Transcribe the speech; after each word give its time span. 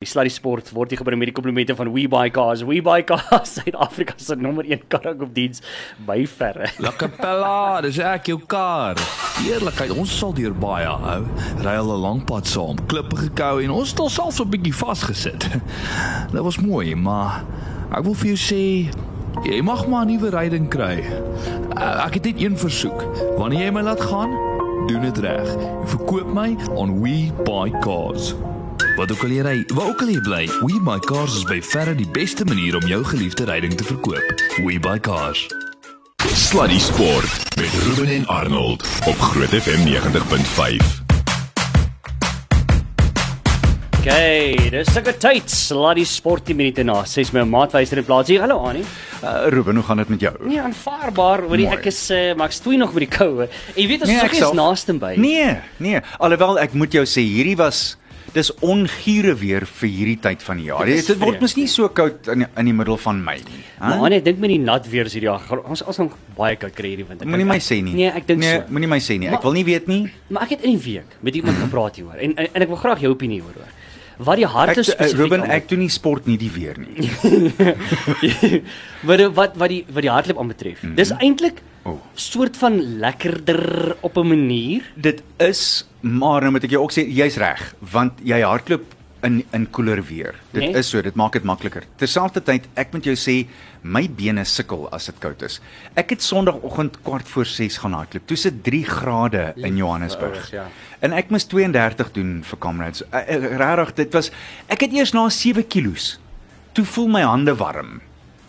Die 0.00 0.08
Sluddy 0.08 0.30
Sport 0.32 0.70
word 0.72 0.94
hier 0.94 0.96
gebring 1.02 1.18
met 1.20 1.28
die 1.28 1.34
komplimente 1.36 1.74
van 1.76 1.90
WeBuyCars. 1.92 2.62
WeBuyCars, 2.64 3.50
Suid-Afrika 3.58 4.14
se 4.16 4.32
nommer 4.32 4.64
1 4.64 4.86
karagopdiens 4.88 5.60
by 6.08 6.22
verre. 6.24 6.70
La 6.80 6.88
Capella, 6.96 7.82
dis 7.84 7.98
ek 8.00 8.30
jou 8.30 8.38
kar. 8.48 8.96
Eerlikheid, 9.44 9.92
ons 9.92 10.14
sal 10.22 10.32
deur 10.38 10.54
baie 10.56 10.88
hou. 10.88 11.18
Ry 11.60 11.74
al 11.82 11.92
'n 11.92 12.00
lang 12.00 12.22
pad 12.24 12.48
saam, 12.48 12.80
klippe 12.88 13.18
gekou 13.26 13.60
en 13.60 13.74
ons 13.76 13.92
het 13.92 14.00
selfs 14.08 14.40
'n 14.40 14.48
bietjie 14.48 14.72
vasgesit. 14.72 15.44
Dit 16.32 16.40
was 16.48 16.56
mooi, 16.64 16.94
maar 16.96 17.44
ek 17.92 18.00
wil 18.08 18.16
vir 18.22 18.32
jou 18.32 18.40
sê 18.40 18.62
jy 19.44 19.60
mag 19.60 19.84
maar 19.84 20.08
'n 20.08 20.16
nuwe 20.16 20.30
ryding 20.32 20.70
kry. 20.72 21.04
Uh, 21.76 22.06
Ek 22.06 22.14
het 22.16 22.24
net 22.24 22.40
een 22.40 22.56
versoek. 22.56 23.04
Wanneer 23.36 23.68
jy 23.68 23.70
my 23.76 23.84
laat 23.84 24.00
gaan, 24.00 24.32
doen 24.88 25.04
dit 25.12 25.18
reg. 25.28 25.44
Verkoop 25.92 26.32
my 26.32 26.56
on 26.72 27.02
WeBuyCars. 27.04 28.32
Wat 28.96 29.12
ook 29.12 29.22
al 29.26 29.32
jy 29.34 29.42
ry, 29.44 29.56
waar 29.74 29.90
ook 29.92 30.02
al 30.04 30.10
jy 30.12 30.20
bly, 30.24 30.44
WeBuyCars 30.60 31.34
is 31.40 31.44
by 31.48 31.58
verre 31.64 31.92
die 31.96 32.08
beste 32.14 32.44
manier 32.48 32.76
om 32.78 32.86
jou 32.88 33.00
geliefde 33.04 33.44
ryding 33.48 33.74
te 33.76 33.84
verkoop. 33.84 34.44
WeBuyCars. 34.64 35.46
Sluddy 36.36 36.78
Sport 36.80 37.56
met 37.60 37.76
Ruben 37.84 38.14
en 38.14 38.26
Arnold 38.26 38.84
op 39.08 39.20
Groot 39.30 39.52
FM 39.62 39.84
90.5. 39.88 40.98
Okay, 44.00 44.56
dis 44.72 44.88
sulke 44.94 45.12
tyd. 45.20 45.52
Sluddy 45.52 46.06
Sport 46.08 46.46
10 46.48 46.56
minute 46.56 46.84
na 46.88 47.02
6 47.04 47.34
my 47.36 47.44
maatwyser 47.44 48.00
in 48.00 48.08
plaas 48.08 48.32
hier. 48.32 48.40
Hallo 48.40 48.62
Annie. 48.64 48.84
Uh, 49.20 49.50
Ruben, 49.52 49.76
hoe 49.76 49.84
gaan 49.84 50.00
dit 50.00 50.08
met 50.08 50.20
jou? 50.24 50.34
Nee, 50.48 50.60
aanvaarbaar. 50.60 51.44
Hoorie, 51.50 51.68
ek 51.68 51.90
is 51.92 52.06
uh, 52.16 52.30
maar 52.32 52.48
ek 52.48 52.56
stoei 52.56 52.80
nog 52.80 52.96
met 52.96 53.04
die 53.04 53.12
koue. 53.12 53.50
Jy 53.76 53.88
weet 53.92 54.08
ons 54.08 54.12
Nee, 54.14 54.30
is 54.40 54.56
naaste 54.56 54.96
by. 54.96 55.14
Nee, 55.20 55.58
nee. 55.84 56.00
Alhoewel 56.16 56.62
ek 56.64 56.72
moet 56.72 56.96
jou 56.96 57.04
sê, 57.04 57.26
hierdie 57.28 57.58
was 57.60 57.99
dis 58.32 58.52
ongure 58.60 59.34
weer 59.34 59.66
vir 59.66 59.88
hierdie 59.88 60.18
tyd 60.22 60.42
van 60.42 60.56
die 60.56 60.66
jaar. 60.68 60.84
Dit 60.86 61.06
Dit, 61.06 61.18
word 61.18 61.40
mos 61.40 61.56
nie 61.56 61.66
so 61.66 61.88
koud 61.88 62.28
in 62.28 62.46
in 62.56 62.64
die 62.70 62.74
middel 62.74 62.96
van 62.96 63.24
Mei 63.24 63.38
nie. 63.38 63.64
Maar 63.80 63.92
hè? 63.96 64.04
Annie, 64.04 64.18
ek 64.18 64.24
dink 64.24 64.38
met 64.38 64.50
die 64.50 64.58
nat 64.58 64.86
weer 64.88 65.04
is 65.10 65.14
hierdie 65.16 65.30
jaar. 65.30 65.40
gaan- 65.48 65.64
Ons 65.64 65.82
ons 65.82 65.96
gaan 65.96 66.10
baie 66.36 66.56
koud 66.56 66.74
kry 66.74 66.88
hierdie 66.94 67.06
winter. 67.08 67.26
Moenie 67.26 67.44
my 67.46 67.58
sê 67.58 67.82
nie. 67.82 67.94
Nee, 67.94 68.08
ek 68.10 68.26
dink 68.26 68.38
nee, 68.40 68.60
so. 68.60 68.64
Moenie 68.72 68.88
my 68.88 68.98
sê 69.00 69.18
nie. 69.18 69.26
Ek 69.26 69.32
Maar- 69.32 69.42
wil 69.42 69.52
nie 69.52 69.64
weet 69.64 69.86
nie. 69.86 70.12
Maar 70.28 70.42
ek 70.42 70.48
het 70.50 70.60
in 70.62 70.78
die 70.78 70.92
week 70.92 71.06
met 71.20 71.34
iemand 71.34 71.56
gepraat 71.58 71.96
hieroor 71.96 72.14
en, 72.18 72.36
en 72.36 72.46
en 72.54 72.62
ek 72.62 72.68
wil 72.68 72.76
graag 72.76 73.00
jou 73.00 73.12
opinie 73.12 73.40
hieroor 73.40 73.54
hoor. 73.54 73.72
Wat 74.20 74.36
die 74.36 74.46
harte 74.46 74.80
Ek 74.80 74.84
spesifiek 74.86 75.16
Ruben, 75.18 75.42
ek 75.50 75.68
doen 75.68 75.78
nie 75.78 75.88
sport 75.88 76.26
nie 76.26 76.36
die 76.36 76.50
weer 76.52 76.76
nie. 76.78 77.08
wat 79.08 79.20
wat 79.34 79.56
wat 79.56 79.68
die 79.72 79.84
wat 79.88 80.02
die 80.04 80.10
hartklop 80.12 80.38
aanbetref. 80.38 80.82
Mm 80.82 80.88
-hmm. 80.88 80.94
Dis 80.96 81.10
eintlik 81.10 81.62
O. 81.90 82.00
soort 82.14 82.56
van 82.56 82.78
lekkerder 83.00 83.96
op 84.00 84.16
'n 84.16 84.26
manier. 84.28 84.82
Dit 84.94 85.22
is 85.38 85.84
maar 86.00 86.40
nou 86.40 86.52
moet 86.52 86.64
ek 86.64 86.70
jou 86.70 86.82
ook 86.82 86.92
sê 86.92 87.04
jy's 87.06 87.36
reg, 87.36 87.74
want 87.92 88.12
jy 88.24 88.40
hardloop 88.42 88.84
in 89.22 89.44
in 89.52 89.66
koeler 89.70 90.02
weer. 90.02 90.34
Dit 90.52 90.62
Nee. 90.62 90.74
is 90.78 90.88
so, 90.88 91.02
dit 91.02 91.14
maak 91.14 91.32
dit 91.32 91.42
makliker. 91.44 91.82
Terselfdertyd, 91.96 92.64
ek 92.74 92.92
moet 92.92 93.04
jou 93.04 93.14
sê, 93.16 93.46
my 93.82 94.08
bene 94.08 94.44
sukkel 94.44 94.88
as 94.92 95.06
dit 95.06 95.18
koud 95.18 95.42
is. 95.42 95.60
Ek 95.94 96.10
het 96.10 96.22
Sondagoggend 96.22 97.02
kwart 97.02 97.28
voor 97.28 97.44
6 97.44 97.76
gaan 97.78 97.92
hardloop. 97.92 98.26
Toe 98.26 98.36
se 98.36 98.50
3 98.62 98.84
grade 98.84 99.52
in 99.56 99.76
Johannesburg. 99.76 100.36
ouers, 100.36 100.50
ja. 100.50 100.66
En 101.00 101.12
ek 101.12 101.30
moes 101.30 101.44
32 101.44 102.12
doen 102.12 102.40
vir 102.44 102.58
Comrades. 102.58 103.02
Uh, 103.12 103.20
uh, 103.28 103.56
Regtig, 103.56 103.94
dit 103.94 104.12
was 104.12 104.30
ek 104.68 104.80
het 104.80 104.92
eers 104.92 105.12
na 105.12 105.28
7 105.28 105.66
kilos. 105.66 106.18
Toe 106.72 106.84
voel 106.84 107.08
my 107.08 107.22
hande 107.22 107.54
warm. 107.56 108.00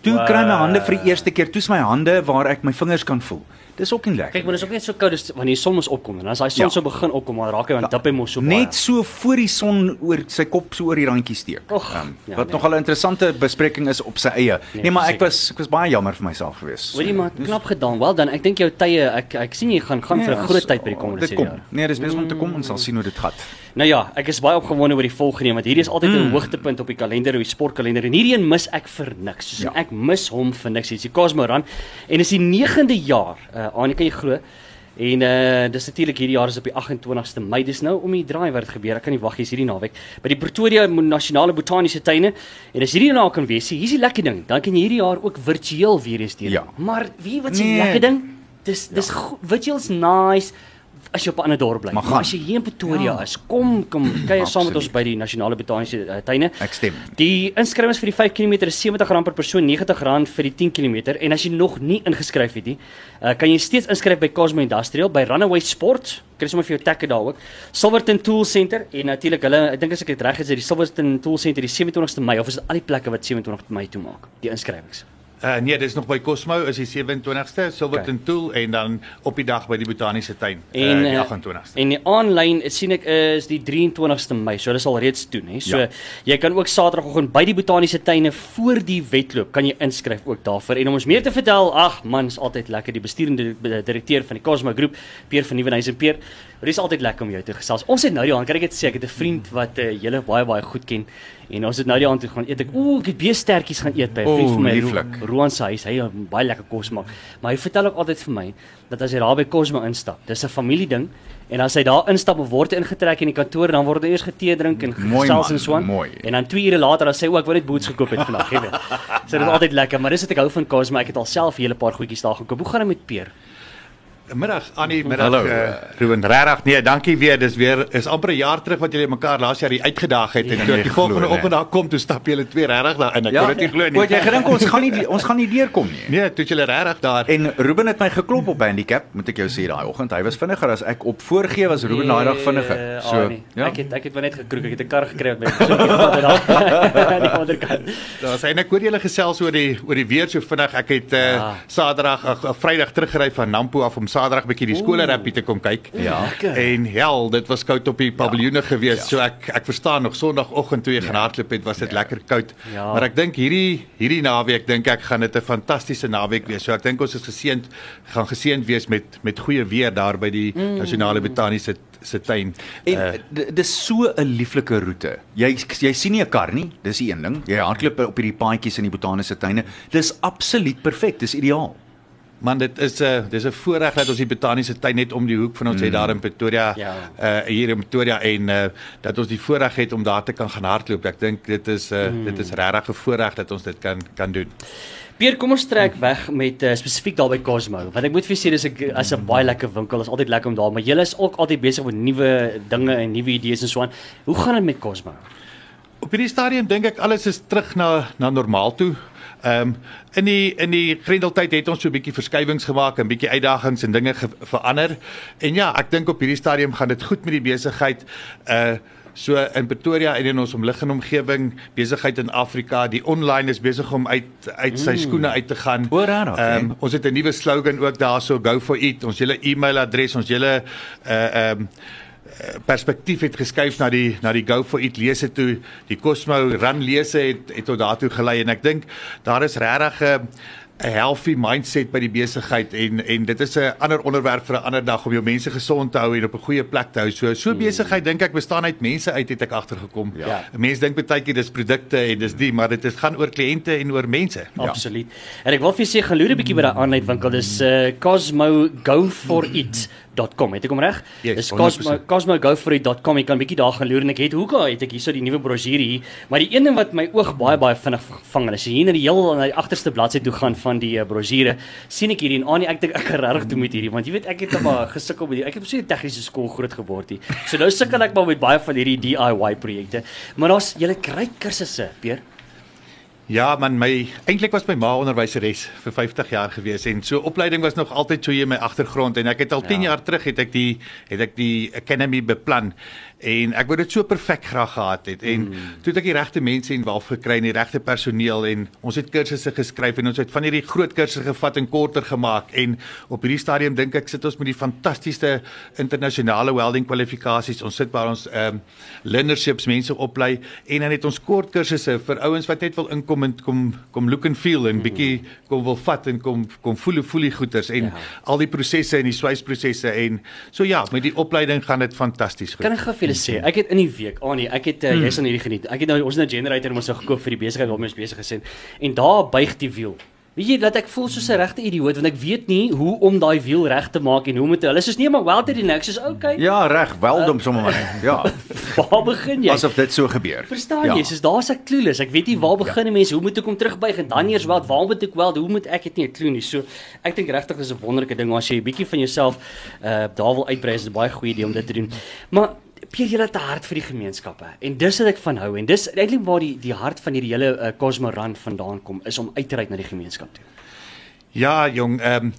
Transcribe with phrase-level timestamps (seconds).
[0.01, 0.25] Toe Wow.
[0.25, 3.21] kry my hande vir die eerste keer, toe's my hande waar ek my vingers kan
[3.21, 3.41] voel.
[3.77, 4.33] Dis ook nie lekker.
[4.33, 6.39] Kyk, maar dis ook net so koud as wanneer die son mos opkom en as
[6.39, 6.69] daai son Ja.
[6.69, 8.49] so begin opkom, dan raak hy aan dip hy mos so baie.
[8.59, 11.61] Net so voor die son oor sy kop so oor die randjie steek.
[11.71, 12.55] Och, um, ja, wat nee.
[12.55, 14.59] nogal 'n interessante bespreking is op sy eie.
[14.73, 16.93] Nee, Nee, maar ek was ek was baie jammer vir myself geweest.
[16.95, 17.99] Hoorie maar knap gedaan.
[17.99, 20.67] Wel dan, ek dink jou tye, ek ek sien jy gaan gaan vir 'n groot
[20.67, 21.45] tyd by die komende Dit kom.
[21.45, 21.61] jaar.
[21.71, 22.53] Nee, dis besig om te kom.
[22.55, 23.31] Ons sal sien hoe dit gaan.
[23.73, 26.31] Nou ja, ek is baie opgewonde oor die volgende want hierdie is altyd 'n Mm.
[26.31, 29.47] hoogtepunt op die kalender, op die sportkalender en hierdie een mis ek vir niks.
[29.47, 29.71] Soos Ja.
[29.75, 30.89] ek mis hom vir niks.
[30.89, 31.63] Dis die Cosmo Run
[32.09, 33.37] en dis die 9de jaar.
[33.55, 34.39] Uh Annie, kan jy glo?
[34.99, 37.63] En uh dis natuurlik hierdie jaar is op die 28ste Mei.
[37.63, 38.95] Dis nou om die draai wat dit gebeur.
[38.97, 42.33] Ek kan nie wag hier's hierdie naweek by die Pretoria Nasionale Botaniese Tuine.
[42.73, 44.45] En as hierdie nou kan wees, hier's die lekker ding.
[44.47, 46.49] Dan kan jy hierdie jaar ook virtueel weer eens doen.
[46.51, 46.65] Ja.
[46.77, 47.77] Maar wie wat se Nee.
[47.77, 48.21] lekker ding?
[48.63, 49.37] Dis dis ja.
[49.41, 50.51] virtueel's nice
[51.13, 51.91] as jy op 'n ander dorp bly.
[51.91, 53.21] Maar Maar, as jy hier in Pretoria Ja.
[53.21, 56.51] is, kom kom kuier saam met ons by die Nasionale Botaniese uh, Tuine.
[56.59, 56.93] Ek stem.
[57.17, 61.17] Die inskrywings vir die 5 km is R70 per persoon, R90 vir die 10 km
[61.19, 62.77] en as jy nog nie ingeskryf het nie,
[63.21, 66.21] uh, kan jy steeds inskryf by Cosmo Industrial by Runaway Sport.
[66.39, 67.35] Kry sommer vir jou takke daar ook.
[67.71, 70.57] Silverton Tool Center en natuurlik hulle, ek dink as ek dit reg het, is dit
[70.57, 73.69] die Silverton Tool Center die 27ste Mei of is dit al die plekke wat 27
[73.69, 75.03] Mei toe maak, die inskrywings.
[75.41, 78.25] Uh, nee, dis nog by Cosmo is die 27ste, Silverton okay.
[78.27, 81.79] Tool en dan op die dag by die Botaniese Tuin, En uh, die eh, 28ste.
[81.81, 85.57] En die aanlyn sien ek is die 23ste Mei, so hulle sal reeds doen, hè.
[85.65, 85.87] So Ja.
[86.29, 90.43] jy kan ook Saterdagoggend by die botaniese tuine voor die wedloop kan jy inskryf ook
[90.45, 90.77] daarvoor.
[90.77, 94.23] En om ons meer te vertel, ag man, is altyd lekker die besturende di- direkteur
[94.23, 94.93] van die Cosmo Groep,
[95.27, 96.21] Peer van Nieuwenhuizen Peer.
[96.61, 97.83] Dit is altyd lekker om jou te gesels.
[97.89, 99.91] Ons het nou die aand, kan ek dit sê, ek het 'n vriend wat uh,
[100.01, 101.07] julle baie baie goed ken
[101.49, 102.61] en ons het nou die aand toe gaan eet.
[102.61, 104.69] Ek ooh, ek het beestertjies gaan eet by 'n vriend van my.
[104.81, 105.83] Ro- Roan se huis.
[105.85, 107.05] Hy het baie lekker kos maak.
[107.41, 108.53] Maar hy vertel ook altyd vir my
[108.89, 111.09] dat as hy daar by Cosmo instap, dis 'n familieding
[111.49, 114.21] en as hy daar instap of word ingetrek in die kantoor, dan word hy eers
[114.21, 115.85] getee drink en gesels en so aan.
[116.23, 118.19] En dan 2 ure later dan sê hy ook ek wou net boots gekoop het
[118.21, 118.79] vandag, jy weet.
[119.27, 120.99] So dit is altyd lekker, maar dis wat ek hou van Cosmo.
[120.99, 122.59] Ek het alself 'n hele paar goedjies daar gekoop.
[122.59, 123.31] Hoe gaan dit met Peer?
[124.33, 125.45] Middag Annie, middag Hallo.
[125.45, 126.23] uh, Ruben.
[126.25, 127.37] Regtig nee, dankie weer.
[127.39, 130.45] Dis weer is amper 'n jaar terug wat julle mekaar laas jaar hier uitgedaag het
[130.51, 131.29] en toe nee, die volgende nee.
[131.29, 133.25] oggend daar kom, toe stap julle twee regtig daar in.
[133.25, 133.99] Ek kon dit nie glo nie.
[133.99, 136.03] Wat jy gedink ons gaan nie ons gaan nie deurkom nie.
[136.07, 137.25] Nee, toe het julle regtig daar.
[137.27, 140.11] En Ruben het my geklop op handicap, moet ek jou sê daai oggend.
[140.11, 142.77] Hy was vinniger as ek op voorgee was Ruben daai dag vinniger.
[142.77, 143.43] Eh, So, nee.
[143.55, 143.65] ja.
[143.67, 144.63] Ek het ek het maar net gekroek.
[144.65, 147.13] Ek het 'n kar gekry met my so gevat daar.
[147.13, 147.81] aan die ander kant.
[148.21, 150.73] Daar's ek hoor julle gesels oor die oor die weer so vinnig.
[150.73, 151.55] Ek het uh, Ja.
[151.67, 155.41] Saterdag ag uh, Vrydag teruggery van Nampo af om Saterdag bietjie die skole rappie te
[155.45, 155.89] kom kyk.
[155.97, 156.19] Ja.
[156.53, 159.01] En hel, dit was koud op die paviljoene gewees.
[159.01, 159.07] Ja.
[159.09, 162.53] So ek ek verstaan nog Sondagoggend toe jy gaan hardloop het, was dit lekker koud.
[162.73, 162.91] Ja.
[162.93, 166.63] Maar ek dink hierdie hierdie naweek dink ek gaan dit 'n fantastiese naweek wees.
[166.63, 167.65] So ek dink ons is geseënd
[168.13, 170.77] gaan geseënd wees met met goeie weer daar by die mm.
[170.77, 172.53] Nasionale Botaniese se tuin.
[172.83, 175.19] En uh, dis so 'n lieflike roete.
[175.33, 177.41] Jy jy sien nie 'n kar nie, dis die een ding.
[177.45, 179.63] Jy hardloop op hierdie paadjies in die botaniese tuine.
[179.89, 181.75] Dis absoluut perfek, dis ideaal.
[182.41, 185.25] Man dit is 'n uh, dis 'n voorreg dat ons die botaniese tuin net om
[185.25, 185.83] die hoek van ons mm.
[185.83, 186.93] het daar in Pretoria Ja.
[187.19, 188.65] uh hier in Pretoria en uh
[189.01, 191.05] dat ons die voorreg het om daar te kan gaan hardloop.
[191.05, 192.25] Ek dink dit is uh mm.
[192.25, 194.49] dit is regtig 'n voorreg dat ons dit kan kan doen.
[195.21, 197.77] Pier, kom ons trek weg met uh, spesifiek daar by Cosmo.
[197.93, 200.01] Want ek moet vir julle sê dis 'n as 'n baie lekker winkel.
[200.01, 203.11] Is altyd lekker om daar, maar julle is ook altyd besig met nuwe dinge en
[203.11, 203.91] nuwe idees en so aan.
[204.25, 205.13] Hoe gaan dit met Cosmo?
[205.99, 208.95] Op hierdie stadium dink ek alles is terug na na normaal toe.
[209.41, 209.75] Ehm um,
[210.13, 213.83] in die in die Grendeltyd het ons so 'n bietjie verskywings gemaak en bietjie uitdagings
[213.83, 214.97] en dinge ge, verander.
[215.37, 218.03] En ja, ek dink op hierdie stadium gaan dit goed met die besigheid.
[218.47, 218.75] Uh
[219.13, 223.91] so in Pretoria en in ons omliggende omgewing, besigheid in Afrika, die online is besig
[223.91, 225.87] om uit uit sy skoene uit te gaan.
[225.89, 226.53] O, regtig, hè?
[226.55, 229.03] Ehm um, ons het 'n nuwe slogan ook daarso go for it.
[229.03, 230.63] Ons hele e-mailadres, ons hele
[231.07, 231.69] uh ehm um,
[232.65, 236.81] perspektief het geskuif na die na die Go for It lese toe die Cosmo Run
[236.85, 238.89] lese het het tot daartoe gelei en ek dink
[239.27, 240.27] daar is regtig 'n
[240.81, 244.63] 'n healthy mindset by die besigheid en en dit is 'n ander onderwerp vir 'n
[244.65, 247.11] ander dag om jou mense gesond te hou en op 'n goeie plek te hou.
[247.11, 250.13] So so besigheid dink ek bestaan uit mense uit het ek agtergekom.
[250.15, 250.43] Ja.
[250.57, 253.77] Mense dink baie keer dis produkte en dis die, maar dit is gaan oor kliënte
[253.77, 254.39] en oor mense.
[254.39, 254.67] Ja.
[254.67, 255.07] Absoluut.
[255.45, 257.29] En ek wil vir julle sê gaan loer 'n bietjie by daai aanlyn winkel.
[257.29, 261.03] Dis uh, Cosmo Go for It .com het ek hom reg?
[261.23, 262.05] Yes, Dis Cosmo 100%.
[262.07, 263.17] cosmogoforit.com.
[263.17, 265.39] Jy kan bietjie daar gaan loer en ek het hoeka het ek hierso die nuwe
[265.39, 268.65] brosjure hier, maar die een ding wat my oog baie baie vinnig vang, en as
[268.67, 271.55] jy hier na die heel na die agterste bladsy toe gaan van die uh, brosjure,
[271.89, 274.13] sien ek hierdie en Annie, ek dink ek kan regtig toe met hierdie want jy
[274.17, 277.09] weet ek het maar gesukkel met die ek het so 'n tegniese skool groot geword
[277.09, 277.19] hier.
[277.47, 280.03] So nou sukkel ek maar met baie van hierdie DIY projekte.
[280.35, 282.19] Maar daar's julle kry kursusse, Peer.
[283.29, 287.61] Ja, man, my eintlik was my ma onderwyseres vir 50 jaar gewees en so opleiding
[287.63, 289.91] was nog altyd so hier in my agtergrond en ek het al 10 Ja.
[289.93, 292.73] jaar terug het ek die het ek die academy beplan
[293.27, 295.67] en ek wou dit so perfek graag gehad het en mm.
[295.83, 299.11] toe het ek die regte mense involf gekry en die regte personeel en ons het
[299.13, 302.77] kursusse geskryf en ons het van hierdie groot kursusse gevat en korter gemaak en
[303.13, 305.35] op hierdie stadium dink ek sit ons met die fantastiese
[305.81, 308.63] internasionale welding kwalifikasies ons sit waar ons ehm um,
[309.05, 313.27] learnerships mense oplei en dan het ons kort kursusse vir ouens wat net wil inkom
[313.27, 313.63] en kom
[313.93, 317.35] kom look and feel en bietjie kom wil vat en kom kom voel voel die
[317.37, 317.97] goeters en Ja.
[317.97, 318.21] ja.
[318.31, 320.19] al die prosesse en die swysprosesse en
[320.51, 322.65] so ja met die opleiding gaan dit fantasties goed.
[322.65, 324.87] Kan ek gou vir julle sê, ek het in die week, ah nee, ek het
[324.89, 325.67] uh, jy's aan hierdie geniet.
[325.71, 328.23] Ek het nou ons nou generator ons nou gekoop vir die besigheid waarmee ons besig
[328.23, 328.41] is en,
[328.79, 329.95] en daar buig die wiel.
[330.31, 333.17] Weet jy dat ek voel soos 'n regte idioot want ek weet nie hoe om
[333.19, 335.89] daai wiel reg te maak en hoe moet hulle soos nee maar welter die niks
[335.91, 336.39] is okay.
[336.39, 337.99] Ja, reg, weldom sommer maar.
[338.01, 338.23] Ja.
[338.79, 339.51] Waar begin jy?
[339.51, 340.47] Asof dit so gebeur.
[340.47, 340.95] Verstaan ja.
[340.95, 341.03] jy?
[341.03, 341.99] Soos daar's ek clueless.
[341.99, 344.47] Ek weet nie waar begin 'n mens, hoe moet ek hom terugbuig en dan eers
[344.47, 346.41] wat, waar moet ek wel, hoe moet ek dit nie 'n klou nie.
[346.41, 346.63] So
[347.03, 349.35] ek dink regtig dis 'n wonderlike ding as jy 'n bietjie van jouself
[349.83, 351.91] uh daar wil uitbrei, is 'n baie goeie idee om dit te doen.
[352.29, 352.55] Maar
[352.91, 355.65] Pier jy het 'n hart vir die gemeenskappe en dis wat ek van hou en
[355.65, 359.17] dis eintlik waar die die hart van hierdie hele uh, Cosmo Run vandaan kom is
[359.17, 360.43] om uit te reik na die gemeenskap toe.
[361.31, 362.33] Ja, jong, ehm um,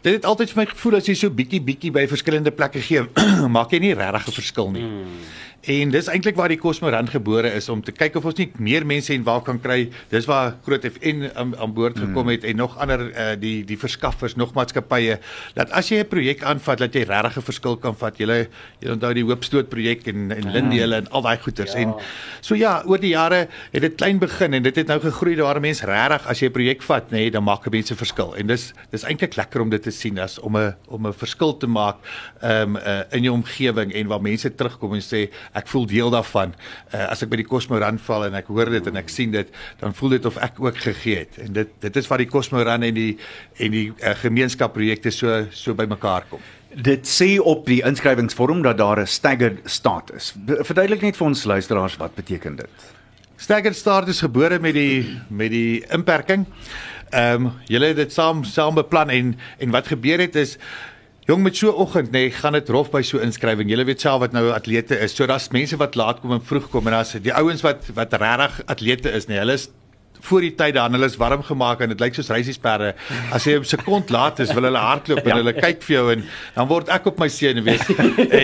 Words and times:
dit 0.00 0.12
het 0.12 0.24
altyd 0.24 0.50
vir 0.50 0.62
my 0.62 0.66
gevoel 0.70 0.96
as 0.96 1.06
jy 1.06 1.14
so 1.14 1.30
bietjie 1.30 1.60
bietjie 1.60 1.90
by 1.90 2.06
verskillende 2.08 2.50
plekke 2.50 2.80
gee, 2.80 3.02
maak 3.56 3.70
jy 3.70 3.78
nie 3.78 3.94
regtig 3.94 4.28
'n 4.28 4.32
verskil 4.32 4.70
nie. 4.70 4.82
Mm. 4.82 5.20
En 5.66 5.90
dis 5.90 6.06
eintlik 6.06 6.36
waar 6.38 6.52
die 6.52 6.58
Cosmoran 6.58 7.08
gebore 7.10 7.50
is 7.50 7.66
om 7.68 7.80
te 7.82 7.90
kyk 7.90 8.14
of 8.20 8.26
ons 8.30 8.36
nie 8.38 8.46
meer 8.62 8.84
mense 8.86 9.10
en 9.10 9.24
waar 9.26 9.40
kan 9.42 9.58
kry. 9.58 9.88
Dis 10.12 10.28
waar 10.30 10.52
Groot 10.62 10.84
FN 10.86 11.24
aan, 11.34 11.56
aan 11.58 11.72
boord 11.74 11.98
gekom 11.98 12.30
het 12.30 12.44
mm. 12.44 12.48
en 12.52 12.60
nog 12.62 12.76
ander 12.78 13.02
uh, 13.10 13.32
die 13.40 13.64
die 13.66 13.78
verskaffers, 13.78 14.36
nog 14.38 14.54
maatskappye 14.54 15.18
dat 15.58 15.72
as 15.74 15.90
jy 15.90 15.98
'n 16.04 16.08
projek 16.08 16.44
aanvat 16.46 16.78
dat 16.78 16.94
jy 16.94 17.02
regtig 17.02 17.38
'n 17.42 17.42
verskil 17.50 17.76
kan 17.76 17.96
vat. 17.96 18.18
Jy 18.18 18.46
jy 18.78 18.90
onthou 18.90 19.12
die 19.14 19.24
Hoopstoot 19.24 19.68
projek 19.68 20.06
en 20.06 20.30
en 20.30 20.52
Lindale 20.52 21.02
en 21.02 21.10
al 21.10 21.22
daai 21.22 21.38
goeters 21.38 21.72
Ja. 21.72 21.80
en 21.80 21.94
so 22.40 22.54
ja, 22.54 22.82
oor 22.86 22.98
die 22.98 23.10
jare 23.10 23.48
het 23.72 23.82
dit 23.82 23.94
klein 23.94 24.18
begin 24.18 24.54
en 24.54 24.62
dit 24.62 24.76
het 24.76 24.86
nou 24.86 25.00
gegroei 25.00 25.36
waar 25.36 25.60
mense 25.60 25.86
regtig 25.86 26.26
as 26.26 26.38
jy 26.40 26.46
'n 26.46 26.52
projek 26.52 26.82
vat, 26.82 27.10
nê, 27.10 27.16
nee, 27.16 27.30
dan 27.30 27.42
maak 27.44 27.66
'n 27.66 27.70
mens 27.70 27.90
'n 27.90 27.96
verskil. 27.96 28.34
En 28.36 28.46
dis 28.46 28.72
dis 28.90 29.02
eintlik 29.02 29.36
lekker 29.36 29.60
om 29.60 29.70
dit 29.70 29.82
te 29.82 29.90
sien 29.90 30.18
as 30.18 30.38
om 30.38 30.56
'n 30.56 30.74
om 30.86 31.06
'n 31.06 31.12
verskil 31.12 31.56
te 31.56 31.66
maak 31.66 31.96
um, 32.42 32.76
uh, 32.76 33.02
in 33.10 33.22
jou 33.22 33.34
omgewing 33.34 33.92
en 33.92 34.06
waar 34.06 34.22
mense 34.22 34.54
terugkom 34.54 34.94
en 34.94 35.02
sê 35.02 35.28
ek 35.52 35.68
voel 35.70 35.86
deel 35.86 36.10
daarvan. 36.10 36.54
Uh, 36.92 37.06
as 37.12 37.22
ek 37.22 37.30
by 37.32 37.40
die 37.42 37.48
Cosmo 37.48 37.78
Run 37.78 37.98
val 37.98 38.26
en 38.28 38.34
ek 38.34 38.50
hoor 38.52 38.70
dit 38.70 38.86
en 38.86 38.96
ek 38.96 39.08
sien 39.08 39.30
dit, 39.34 39.48
dan 39.80 39.94
voel 39.94 40.16
dit 40.16 40.26
of 40.26 40.36
ek 40.36 40.60
ook 40.60 40.76
gegee 40.76 41.24
het. 41.24 41.38
En 41.46 41.52
dit 41.52 41.74
dit 41.80 41.96
is 41.96 42.10
wat 42.10 42.18
die 42.18 42.28
Cosmo 42.30 42.62
Run 42.62 42.82
en 42.82 42.94
die 42.94 43.18
en 43.58 43.74
die 43.74 43.88
uh, 43.90 44.14
gemeenskapprojekte 44.22 45.10
so 45.14 45.46
so 45.50 45.74
bymekaar 45.74 46.28
kom. 46.30 46.44
Dit 46.68 47.08
sê 47.08 47.38
op 47.40 47.64
die 47.66 47.80
inskrywingsvorm 47.86 48.62
dat 48.62 48.78
daar 48.78 49.00
'n 49.00 49.06
staggered 49.06 49.58
start 49.64 50.12
is. 50.14 50.34
Verduidelik 50.44 51.02
net 51.02 51.16
vir 51.16 51.26
ons 51.26 51.44
luisteraars 51.44 51.96
wat 51.96 52.14
beteken 52.14 52.56
dit. 52.56 52.70
Staggered 53.36 53.76
Start 53.76 54.08
is 54.08 54.20
gebore 54.20 54.58
met 54.58 54.74
die 54.74 55.20
met 55.30 55.50
die 55.50 55.84
inperking. 55.94 56.46
Ehm 57.10 57.46
um, 57.46 57.52
julle 57.66 57.86
het 57.86 57.96
dit 57.96 58.12
saam 58.12 58.44
saam 58.44 58.74
beplan 58.74 59.10
en 59.10 59.38
en 59.58 59.70
wat 59.70 59.86
gebeur 59.86 60.18
het 60.18 60.34
is 60.36 60.58
jong 61.28 61.42
met 61.44 61.56
so 61.56 61.72
oggend 61.76 62.08
nê 62.12 62.28
nee, 62.28 62.30
gaan 62.32 62.56
dit 62.56 62.70
rof 62.72 62.88
by 62.92 63.02
so 63.04 63.20
inskrywing. 63.20 63.68
Julle 63.68 63.84
weet 63.84 64.00
self 64.00 64.22
wat 64.24 64.36
nou 64.36 64.46
atlete 64.54 64.96
is. 64.96 65.12
So 65.16 65.28
daar's 65.28 65.50
mense 65.52 65.76
wat 65.76 65.98
laat 65.98 66.22
kom 66.22 66.32
en 66.32 66.44
vroeg 66.44 66.70
kom 66.72 66.88
en 66.88 66.96
daar's 66.96 67.12
die 67.20 67.34
ouens 67.36 67.64
wat 67.66 67.90
wat 67.98 68.16
regtig 68.22 68.62
atlete 68.66 69.12
is 69.12 69.28
nê. 69.28 69.36
Nee, 69.36 69.44
hulle 69.44 69.58
is 69.60 69.68
voor 70.24 70.42
die 70.42 70.54
tyd 70.58 70.74
dan 70.74 70.96
hulle 70.96 71.06
is 71.06 71.16
warm 71.20 71.42
gemaak 71.46 71.82
en 71.84 71.92
dit 71.92 72.00
lyk 72.00 72.16
soos 72.16 72.30
reisiesperde. 72.32 72.94
As 73.34 73.44
jy 73.46 73.58
'n 73.58 73.64
sekond 73.64 74.10
laat 74.10 74.40
is, 74.40 74.52
wil 74.56 74.66
hulle 74.66 74.80
hardloop 74.80 75.26
en 75.26 75.36
hulle 75.36 75.52
kyk 75.54 75.82
vir 75.82 75.94
jou 75.94 76.06
en 76.12 76.24
dan 76.54 76.68
word 76.68 76.88
ek 76.88 77.06
op 77.06 77.20
my 77.20 77.28
senuwees. 77.28 77.84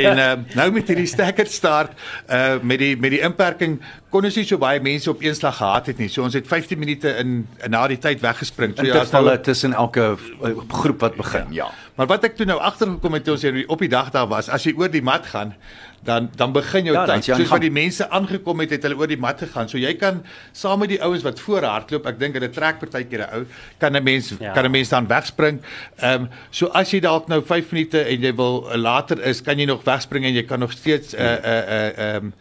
en 0.00 0.18
uh, 0.18 0.36
nou 0.54 0.70
met 0.76 0.88
hierdie 0.88 1.08
staggered 1.08 1.50
start 1.50 1.96
uh 2.28 2.60
met 2.62 2.78
die 2.78 2.96
met 2.96 3.10
die 3.10 3.22
inperking 3.24 3.80
kon 4.10 4.24
ons 4.24 4.36
nie 4.36 4.46
so 4.46 4.58
baie 4.58 4.80
mense 4.80 5.10
op 5.10 5.22
een 5.24 5.34
slag 5.34 5.56
gehad 5.56 5.86
het 5.86 5.98
nie. 5.98 6.08
So 6.08 6.22
ons 6.22 6.34
het 6.34 6.46
15 6.46 6.78
minute 6.78 7.16
in, 7.18 7.48
in 7.64 7.70
na 7.70 7.86
die 7.88 7.98
tyd 7.98 8.20
weggespring. 8.20 8.76
So 8.76 8.84
ja, 8.84 9.00
as 9.00 9.08
Intervalle 9.08 9.40
tussen 9.40 9.72
elke 9.72 10.14
uh, 10.14 10.54
groep 10.68 11.00
wat 11.00 11.16
begin. 11.16 11.50
Ja. 11.52 11.72
Maar 11.94 12.06
wat 12.10 12.24
ek 12.26 12.34
toe 12.36 12.46
nou 12.46 12.56
agtergekom 12.58 13.14
het 13.14 13.24
toe 13.26 13.34
ons 13.36 13.42
hier 13.46 13.64
op 13.70 13.78
die 13.78 13.88
dag 13.88 14.08
daar 14.10 14.26
was, 14.26 14.48
as 14.50 14.64
jy 14.66 14.72
oor 14.74 14.90
die 14.90 15.02
mat 15.04 15.26
gaan, 15.30 15.52
dan 16.04 16.26
dan 16.36 16.52
begin 16.52 16.84
jou 16.90 16.94
Ja, 16.96 17.04
tyd. 17.06 17.24
Soos 17.24 17.48
wat 17.48 17.62
die 17.62 17.70
mense 17.72 18.08
aangekom 18.10 18.60
het, 18.60 18.74
het 18.74 18.82
hulle 18.82 18.98
oor 18.98 19.08
die 19.08 19.20
mat 19.20 19.38
gegaan. 19.40 19.70
So 19.70 19.78
jy 19.78 19.94
kan 20.00 20.18
saam 20.52 20.82
met 20.82 20.90
die 20.90 20.98
ouens 21.02 21.22
wat 21.22 21.38
voor 21.40 21.62
hardloop, 21.62 22.06
ek 22.10 22.18
dink 22.18 22.34
hulle 22.34 22.50
trek 22.52 22.80
partykeer 22.82 23.24
'n 23.24 23.30
ou, 23.38 23.44
kan 23.78 23.96
'n 23.96 24.02
mens 24.04 24.34
Ja. 24.40 24.52
kan 24.52 24.64
'n 24.66 24.70
mens 24.70 24.88
dan 24.88 25.06
wegspring. 25.06 25.62
Ehm 26.02 26.22
um, 26.22 26.28
so 26.50 26.66
as 26.74 26.90
jy 26.90 27.00
dalk 27.00 27.28
nou 27.28 27.40
5 27.42 27.72
minute 27.72 28.00
en 28.02 28.20
jy 28.20 28.34
wil 28.34 28.66
uh, 28.68 28.76
later 28.76 29.22
is, 29.22 29.40
kan 29.40 29.58
jy 29.58 29.64
nog 29.64 29.84
wegspring 29.84 30.24
en 30.24 30.34
jy 30.34 30.42
kan 30.42 30.58
nog 30.58 30.72
steeds 30.72 31.14
'n 31.14 31.20
uh, 31.20 31.22
'n 31.22 31.44
uh, 31.44 31.88
'n 31.96 32.00
uh, 32.00 32.14
um, 32.16 32.32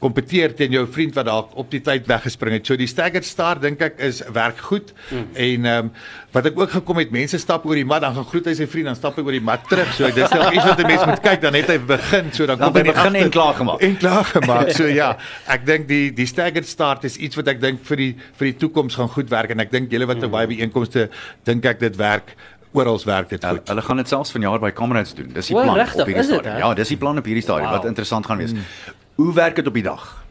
kompeteer 0.00 0.54
teen 0.56 0.72
jou 0.72 0.86
vriend 0.88 1.14
wat 1.18 1.28
dalk 1.28 1.52
op 1.60 1.70
die 1.72 1.80
tyd 1.84 2.06
weggespring 2.08 2.56
het. 2.56 2.66
So 2.66 2.76
die 2.80 2.88
staggered 2.90 3.26
start 3.28 3.60
dink 3.64 3.82
ek 3.84 3.98
is 4.00 4.22
werk 4.32 4.60
goed. 4.70 4.94
Mm. 5.10 5.26
En 5.34 5.70
ehm 5.70 5.90
um, 5.90 5.92
wat 6.30 6.46
ek 6.46 6.58
ook 6.60 6.70
gekom 6.70 7.00
het, 7.02 7.10
mense 7.10 7.38
stap 7.42 7.64
oor 7.66 7.74
die 7.74 7.84
mat, 7.84 8.04
dan 8.04 8.14
gaan 8.14 8.26
groet 8.28 8.46
hy 8.46 8.52
sy 8.54 8.66
vriend, 8.70 8.86
dan 8.86 8.96
stap 8.98 9.16
hy 9.18 9.24
oor 9.26 9.34
die 9.34 9.42
mat 9.42 9.64
terug. 9.66 9.88
So 9.96 10.06
dis 10.14 10.30
nou 10.30 10.44
iets 10.54 10.68
wat 10.68 10.78
'n 10.78 10.86
mens 10.86 11.06
moet 11.10 11.22
kyk, 11.24 11.40
dan 11.42 11.58
het 11.58 11.72
hy 11.72 11.78
begin, 11.78 12.30
so 12.32 12.46
dan 12.46 12.58
Dan 12.58 12.72
kom 12.72 12.76
hy 12.76 12.86
begin 12.86 13.06
agter- 13.06 13.24
en 13.24 13.30
klaar 13.30 13.54
gemaak. 13.54 13.80
En 13.80 13.96
klaar 13.96 14.24
gemaak. 14.24 14.70
So 14.70 14.86
ja, 15.00 15.16
ek 15.46 15.66
dink 15.66 15.88
die 15.88 16.12
die 16.14 16.26
staggered 16.26 16.68
start 16.68 17.04
is 17.04 17.16
iets 17.16 17.36
wat 17.36 17.48
ek 17.48 17.60
dink 17.60 17.82
vir 17.84 17.96
die 17.96 18.14
vir 18.38 18.52
die 18.52 18.56
toekoms 18.56 18.94
gaan 18.94 19.08
goed 19.08 19.28
werk 19.30 19.50
en 19.50 19.60
ek 19.60 19.70
dink 19.70 19.90
julle 19.90 20.06
wat 20.06 20.22
mm. 20.22 20.30
baie 20.30 20.46
byeenkomste 20.46 21.10
dink 21.44 21.64
ek 21.64 21.80
dit 21.80 21.96
werk 21.96 22.36
oral 22.72 23.00
werk 23.04 23.28
dit 23.28 23.44
goed. 23.44 23.68
hulle 23.68 23.82
gaan 23.82 23.96
dit 23.96 24.08
selfs 24.08 24.30
vanjaar 24.30 24.60
by 24.62 24.70
Kamerads 24.70 25.14
doen. 25.14 25.32
Dis 25.34 25.50
die 25.50 25.56
plan 25.56 25.74
regtig? 25.76 26.00
op 26.00 26.06
hierdie 26.06 26.24
stadium. 26.24 26.56
Ja, 26.62 26.74
dis 26.74 26.88
die 26.88 26.96
plan 26.96 27.18
op 27.18 27.24
hierdie 27.24 27.42
stadium 27.42 27.70
Wow. 27.70 27.76
wat 27.76 27.86
interessant 27.90 28.26
gaan 28.26 28.38
wees. 28.38 28.54
Hoe 29.14 29.34
werk 29.34 29.54
dit 29.56 29.66
op 29.66 29.74
die 29.74 29.82
dag? 29.82 30.24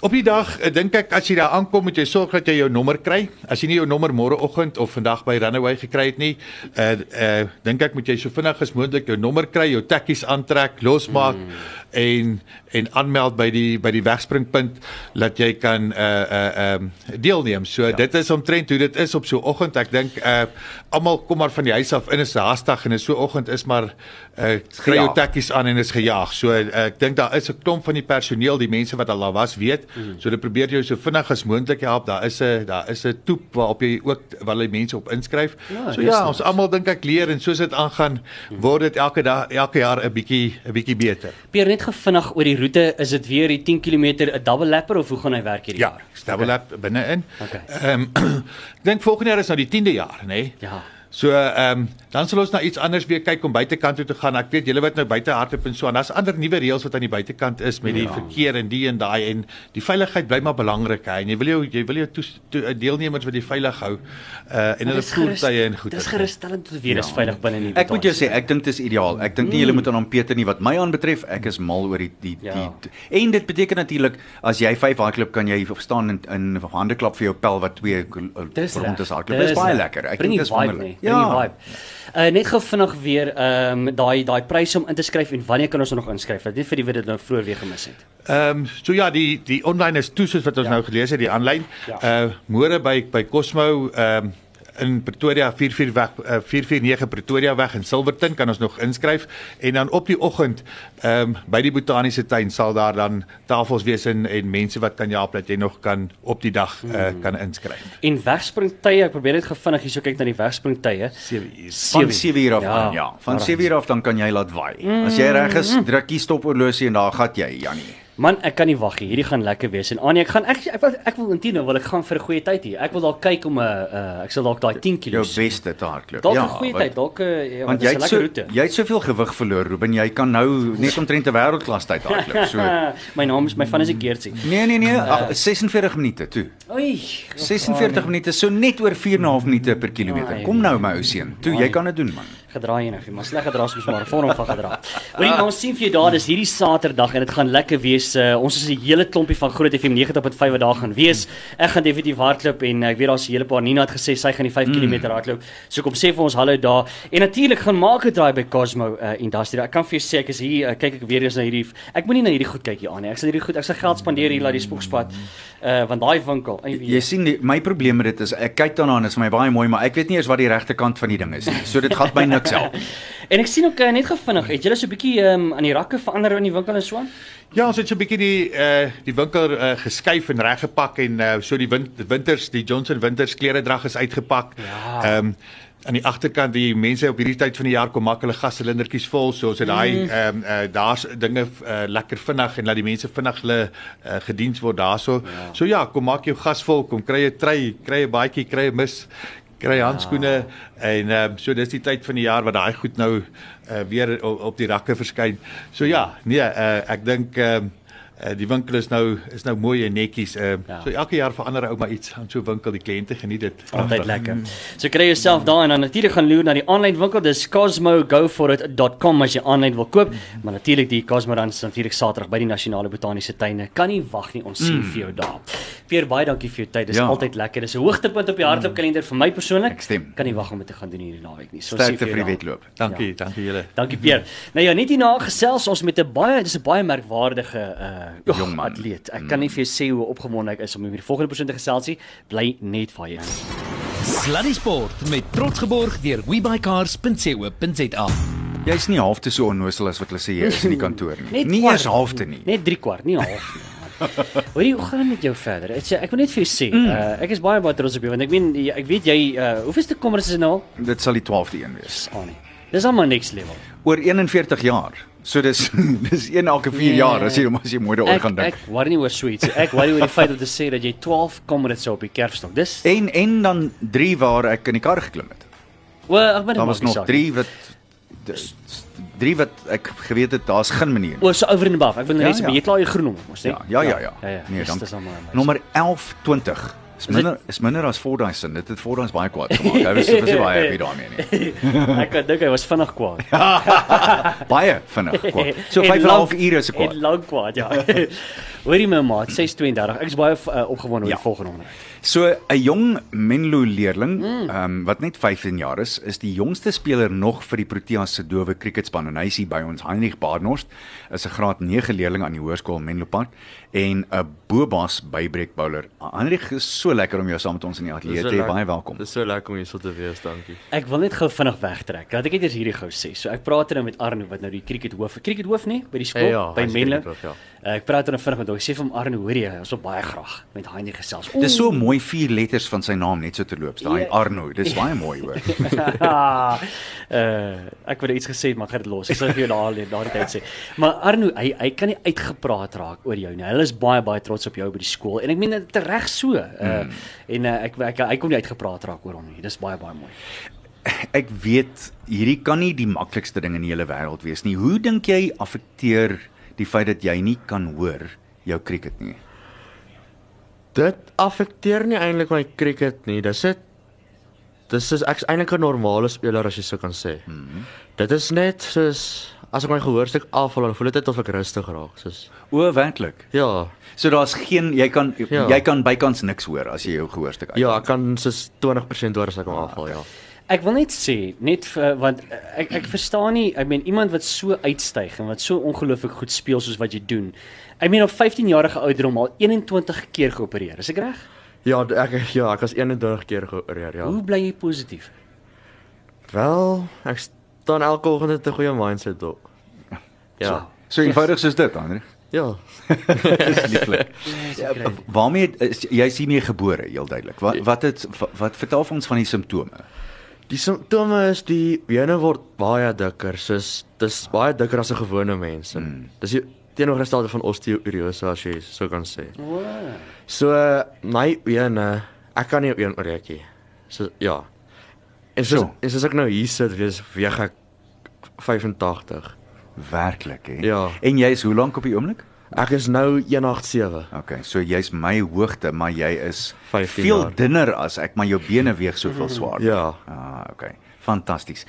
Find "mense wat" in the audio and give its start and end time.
28.68-29.08, 104.50-104.94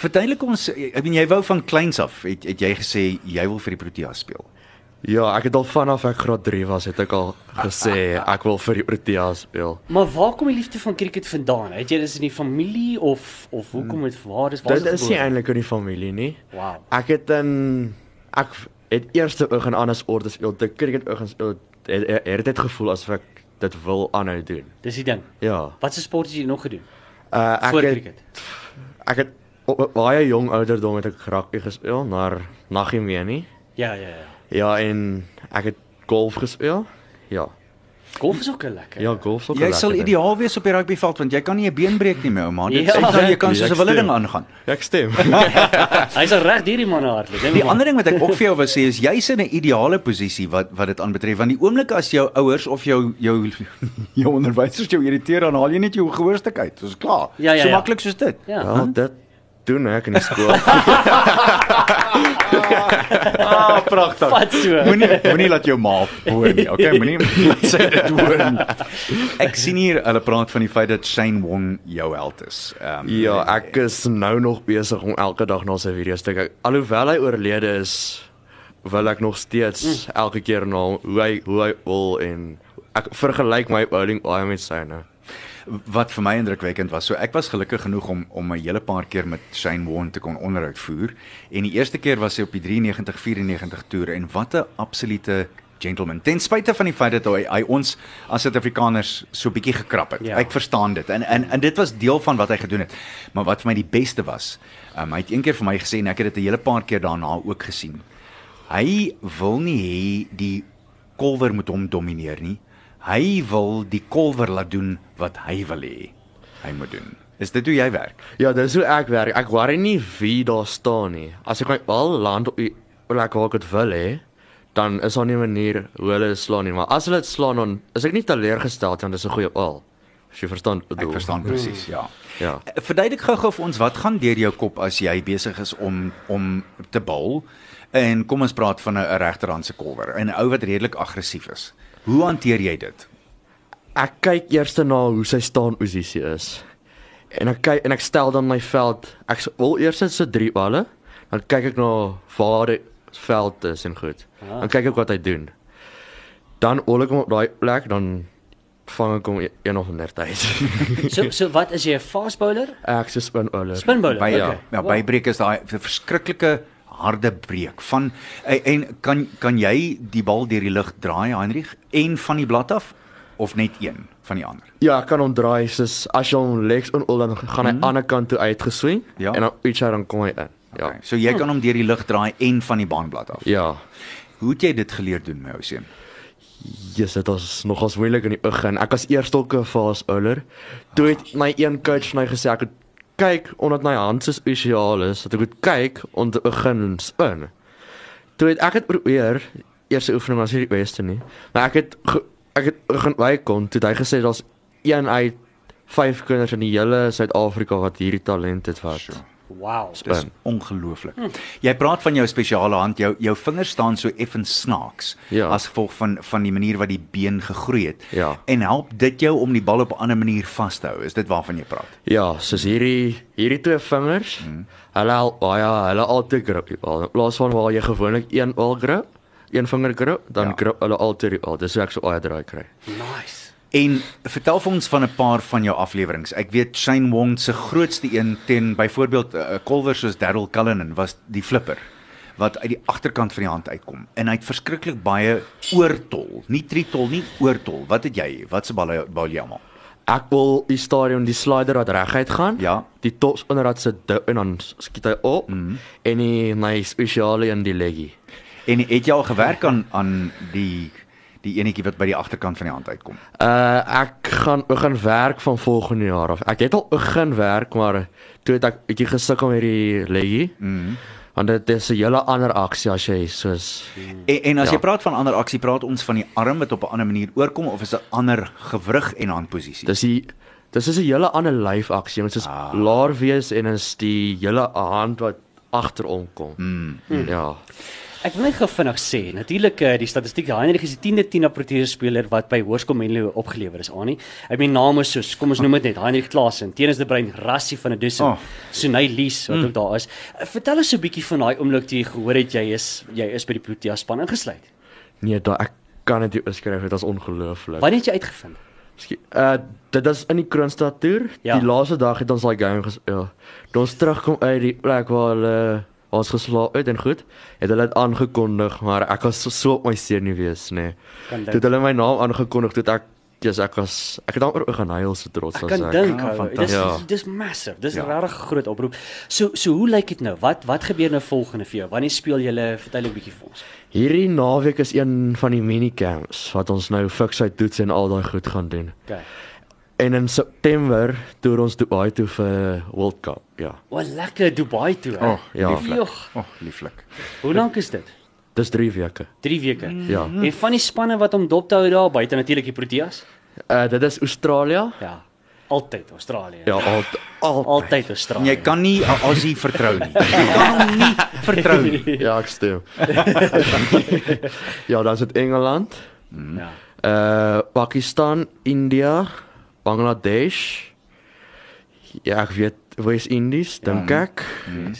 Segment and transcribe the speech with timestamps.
[0.00, 3.60] Verduidelik ons, ek bedoel jy wou van kleins af het, het jy gesê jy wil
[3.62, 4.42] vir die Proteas speel.
[5.02, 7.94] Ja, ek het al vanaf ek graad 3 was, het ek al gesê
[8.34, 9.76] ek wil vir die Proteas speel.
[9.92, 11.76] Maar waar kom die liefde van cricket vandaan?
[11.76, 15.08] Het jy dis in die familie of of hoekom het waar is waar Dit is
[15.10, 16.30] nie eintlik in die familie nie.
[16.56, 16.80] Wow.
[16.94, 17.50] Ek het in
[18.32, 18.54] ek
[18.92, 20.56] het eerste oog en anders orde speel.
[20.56, 21.28] Dit cricket oog en.
[21.36, 23.22] Het, het, het dit gevoel asof ek
[23.58, 24.64] dit wil aanhou doen.
[24.80, 25.22] Dis die ding.
[25.38, 25.70] Ja.
[25.80, 26.82] Wat se sport het jy nog gedoen?
[27.32, 28.22] Uh ek Voor het cricket.
[29.04, 29.28] ek het
[29.64, 33.46] op 'n baie jong ouderdom het ek rugby gespeel, maar nog nie meer nie.
[33.74, 34.26] Ja, ja, ja.
[34.48, 35.76] Ja, en ek het
[36.06, 36.86] golf gespeel.
[37.28, 37.48] Ja.
[38.18, 39.00] Golf is ook lekker.
[39.00, 40.08] Ja, golf is ook Jy sal lekker ding.
[40.08, 42.68] ideaal wees op die rugbyveld want jy kan nie 'n been breek nie, my ouma.
[42.68, 44.44] Dit Ja, sê nou jy kan exactly, soos 'n ek wille ding aangaan.
[44.66, 45.10] Ja, ek stem.
[46.18, 47.54] Hy's reg hierdie man hardloop.
[47.54, 49.98] Die ander ding wat ek ook vir jou wou sê is jy's in 'n ideale
[49.98, 53.50] posisie wat wat dit aanbetref want die oomblik as jou ouers of jou jou
[54.22, 56.80] jou onderwysers jou irriteer dan haal jy net jou gehoorstuk uit.
[56.80, 57.28] Dis klaar.
[57.38, 57.76] Ja, ja, so ja.
[57.76, 58.36] maklik soos dit.
[58.46, 58.64] Ja.
[58.64, 59.12] Wel, dit
[59.68, 60.50] doen ek in die skool.
[63.42, 64.30] Ah, pragtig.
[64.32, 64.80] Wat so?
[64.86, 65.94] Moenie moenie laat jou ma
[66.26, 66.66] hoor nie.
[66.72, 68.66] Okay, moenie laat sy dit hoor nie.
[69.44, 72.60] Ek sien hier hulle praat van die feit dat Shane Wong jou held is.
[72.80, 76.52] Ehm Ja, ek is nou nog besig om elke dag na sy video's te kyk.
[76.66, 77.94] Alhoewel hy oorlede is,
[78.88, 82.44] wil ek nog steeds elke keer na hoe hy hoe hy wil en
[82.98, 85.04] ek vergelyk my bowling baie met syne.
[85.66, 87.06] Wat vir my indrukwekkend was.
[87.06, 90.20] So ek was gelukkig genoeg om om 'n hele paar keer met Shane Warne te
[90.20, 91.14] kon onderhoud voer.
[91.50, 95.48] En die eerste keer was hy op die 93 94 toer en wat 'n absolute
[95.82, 96.20] gentleman.
[96.22, 97.96] Ten spyte van die feit dat hy, hy ons
[98.28, 100.24] as Suid-Afrikaners so bietjie gekrap het.
[100.26, 100.38] Ja.
[100.40, 101.10] Ek verstaan dit.
[101.10, 102.94] En en en dit was deel van wat hy gedoen het.
[103.32, 104.58] Maar wat vir my die beste was,
[104.96, 106.84] um, hy het een keer vir my gesê en ek het dit 'n hele paar
[106.84, 108.00] keer daarna ook gesien.
[108.70, 110.64] Hy wil nie hê die
[111.16, 112.58] kolwer moet hom domineer nie.
[113.06, 116.10] Hy wil die kolwer laat doen wat hy wil hê
[116.62, 117.16] hy moet doen.
[117.42, 118.20] Is dit hoe jy werk?
[118.38, 119.34] Ja, dis hoe ek werk.
[119.34, 121.32] Ek worry nie wie daar staan nie.
[121.44, 122.60] As ek my bal land op
[123.10, 124.20] plek waar ek dit wil hê,
[124.78, 127.56] dan is daar nie 'n manier hoe hulle slaan nie, maar as hulle dit slaan
[127.56, 129.82] dan is ek nie teleurgesteld want dis 'n goeie bal.
[130.32, 131.12] As jy verstaan wat ek bedoel.
[131.12, 132.08] verstaan presies, ja.
[132.38, 132.60] Ja.
[132.64, 136.12] Eh, Verduidelik gou-gou vir ons wat gaan deur jou kop as jy besig is om
[136.28, 137.44] om te bal
[137.92, 141.72] en kom ons praat van 'n regterhandse kolwer, 'n ou wat redelik aggressief is.
[142.04, 143.06] Hoe hanteer jy dit?
[143.94, 146.64] Ek kyk eers na hoe sy staan posisie is.
[147.40, 149.06] En ek kyk en ek stel dan my veld.
[149.30, 150.86] Ek wil eers sit so drie balle,
[151.30, 152.80] dan kyk ek na waar die
[153.26, 154.26] veld is en goed.
[154.40, 155.48] Dan kyk ek wat hy doen.
[156.64, 158.24] Dan ek hom op daai plek dan
[158.92, 160.36] vang ek hom e- een of ander tyd.
[161.14, 162.74] So so wat is jy 'n fast bowler?
[162.84, 163.76] ek is 'n spin bowler.
[163.76, 164.18] Spin bowler.
[164.20, 164.58] By okay.
[164.72, 166.62] ja, bybreek is daai verskriklike
[166.98, 168.10] harde breek van
[168.44, 172.46] en, en kan kan jy die bal deur die lug draai Heinrich en van die
[172.46, 172.94] blad af
[173.36, 174.66] of net een van die ander?
[174.78, 177.80] Ja, ek kan hom draai soos as jy hom legs onol dan gaan hy aan
[177.80, 179.32] die ander kant toe uitgeswing Ja.
[179.32, 180.48] en dan iets dan kom hy in.
[180.76, 180.86] Ja.
[180.86, 180.98] Okay.
[181.02, 183.42] So jy kan hom deur die lug draai en van die baanblad af.
[183.44, 183.74] Ja.
[184.38, 185.84] Hoe het jy dit geleer doen, my ou seun?
[186.94, 188.78] Jesus, dit was nogals moeilik in die begin.
[188.78, 190.44] Ek was eers ook 'n fast bowler.
[190.94, 192.70] Toe het my een coach my gesê ek moet
[193.22, 197.46] kyk omdat my hand so spesiaal is, dat ek moet kyk om te begin spin.
[198.40, 199.42] Toe het ek dit probeer.
[199.92, 201.18] Eerste oefening was nie die beste nie,
[201.52, 202.22] maar ek het ge,
[202.56, 204.40] ek het begin bykom toe het hy gesê daar's
[204.88, 205.36] een uit
[205.92, 209.04] vyf kinders in die hele Suid-Afrika wat hierdie talent het wat.
[209.04, 209.20] Sure.
[209.58, 209.90] Wow.
[209.92, 210.30] Dis Spin.
[210.42, 211.14] ongelooflik.
[211.60, 215.48] Jy praat van jou spesiale hand, jou jou vingers staan so effens snaaks Ja.
[215.48, 218.02] as gevolg van van die manier wat die been gegroei het.
[218.10, 218.38] Ja.
[218.46, 221.02] En help dit jou om die bal op 'n ander manier vas te hou?
[221.04, 221.88] Is dit waarvan jy praat?
[222.04, 224.40] Ja, soos hierdie hierdie twee vingers.
[224.46, 224.66] Mm.
[224.92, 227.02] Hulle al baie hulle altyd grip die bal.
[227.02, 229.06] In plaas van waar jy gewoonlik een bal grip,
[229.50, 230.52] een vinger grip, dan ja.
[230.56, 231.56] grip hulle altyd die bal.
[231.56, 232.64] Dis hoe ek so baie draai kry.
[232.86, 233.41] Nice.
[233.72, 233.94] En
[234.28, 236.34] vertel vir ons van 'n paar van jou afleweringe.
[236.36, 240.94] Ek weet Shane Wong se grootste een teen byvoorbeeld 'n uh, kolwer soos Darryl Cullinan
[240.94, 241.78] was die flipper
[242.36, 244.06] wat uit die agterkant van die hand uitkom.
[244.14, 247.84] En hy het verskriklik baie oortol, nie tritol nie, oortol.
[247.88, 248.44] Wat het jy?
[248.48, 249.60] Wat se balle bal jy almal?
[250.04, 252.56] Ek wil die stadion die slider wat reguit gaan.
[252.58, 252.84] Ja.
[253.00, 255.78] Die tops onderrad se dip en dan skiet hy op mm.
[256.02, 258.12] en die my spesiale in die leggie.
[258.66, 260.90] En het jy al gewerk aan aan die
[261.42, 263.16] die enetjie wat by die agterkant van die hand uitkom?
[263.40, 266.42] Uh ek gaan begin werk van volgende jaar af.
[266.46, 268.08] Ek het al begin werk, maar
[268.44, 270.52] toe het ek bietjie gesukkel met die leggie.
[270.58, 270.96] Mm.
[271.34, 273.84] Want dit is 'n hele ander aksie as jy soos
[274.26, 274.72] En, en as Ja.
[274.74, 277.28] jy praat van ander aksie, praat ons van die arm wat op 'n ander manier
[277.34, 279.86] oorkom of is 'n ander gewrig en handposisie?
[279.86, 280.24] Dis die
[280.72, 282.70] dis is 'n hele ander lyfaksie, dit is Ah.
[282.74, 285.36] laar wees en is die hele hand wat
[285.70, 286.54] agterom kom.
[286.58, 286.98] Mm.
[287.26, 287.54] Ja.
[288.22, 291.48] Ek wil net gou vinnig sê, natuurlik uh, die statistiek Heinrich is die 10de 10
[291.56, 294.14] Proteas speler wat by Hoërskool Menlo opgelewer is, Annie.
[294.46, 297.80] Hy het name soos, kom ons noem dit net, Heinrich Klasen, Tenis de Bruin, Rassie
[297.82, 298.38] van der Dussen, Oh.
[298.70, 299.64] Sunay Lees wat mm.
[299.66, 300.06] ook daar is.
[300.38, 303.26] Uh, vertel ons 'n bietjie van daai oomblik toe jy gehoor het jy is jy
[303.26, 304.70] is by die Protea span ingesluit.
[305.18, 305.72] Nee, da ek
[306.04, 307.80] kan dit nie beskryf, dit is ongelooflik.
[307.82, 308.56] Wanneer het jy uitgevind?
[309.34, 309.58] Uh
[309.90, 311.26] dit is in die Kroonstad toer.
[311.42, 311.54] Ja.
[311.54, 311.58] Ja.
[311.58, 313.30] Die laaste dag het ons daai game gespeel.
[313.72, 317.24] Toe ons terugkom uit die plek waar hulle waar ons geslaap het en goed,
[317.62, 320.74] het hulle dit aangekondig, maar ek was so, so op my senuwees, nê.
[320.74, 320.94] Nee.
[321.30, 321.54] Kan Toe dink.
[321.54, 323.02] het hulle my naam aangekondig, toe ek
[323.42, 325.92] Jesus, ek was ek het amper huil so trots Ek was kan ek.
[325.92, 326.70] dink, Ah, ou, dis.
[326.70, 326.98] Ja.
[327.08, 327.74] dis massive.
[327.80, 328.20] Dis 'n Ja.
[328.20, 328.94] regtig groot oproep.
[329.28, 330.36] So so hoe lyk dit nou?
[330.38, 331.88] Wat wat gebeur nou volgende vir jou?
[331.90, 332.78] Wanneer speel julle?
[332.78, 333.64] Vertel 'n bietjie vir ons.
[333.90, 338.22] Hierdie naweek is een van die minicamps wat ons nou fiksheid toets en al daai
[338.22, 338.92] goed gaan doen.
[339.06, 339.22] Okay.
[340.02, 341.12] En in September
[341.44, 343.42] toer ons Dubai toe vir World Cup.
[343.60, 343.74] Ja.
[343.92, 345.12] O, lekker Dubai toe.
[345.18, 345.26] hè?
[345.34, 345.68] Oh, Ja.
[345.70, 346.08] lieflik.
[346.34, 347.04] Oh, lieflik.
[347.42, 348.06] Hoe lank is dit?
[348.54, 349.26] Dis 3 weke.
[349.40, 349.90] 3 weke.
[350.08, 350.24] Ja.
[350.42, 353.24] En van die spanne wat om dop te hou daar buite natuurlik die Proteas?
[353.68, 354.90] Uh dit is Australië.
[355.00, 355.22] Ja.
[355.72, 356.62] Altyd Australië.
[356.64, 357.02] Ja, al
[357.40, 358.48] al Altyd Australië.
[358.48, 360.10] Jy kan nie Aussie vertrou nie.
[360.12, 361.14] Jy kan hom nie
[361.46, 362.02] vertrou nie.
[362.26, 362.82] Ja, ek stem.
[364.92, 365.94] ja, dan is dit Engeland,
[366.56, 366.68] ja.
[367.04, 369.26] uh Pakistan, India,
[369.82, 370.92] Bangladesh.
[372.22, 374.44] Ja, ek weet West Indies, dink ek.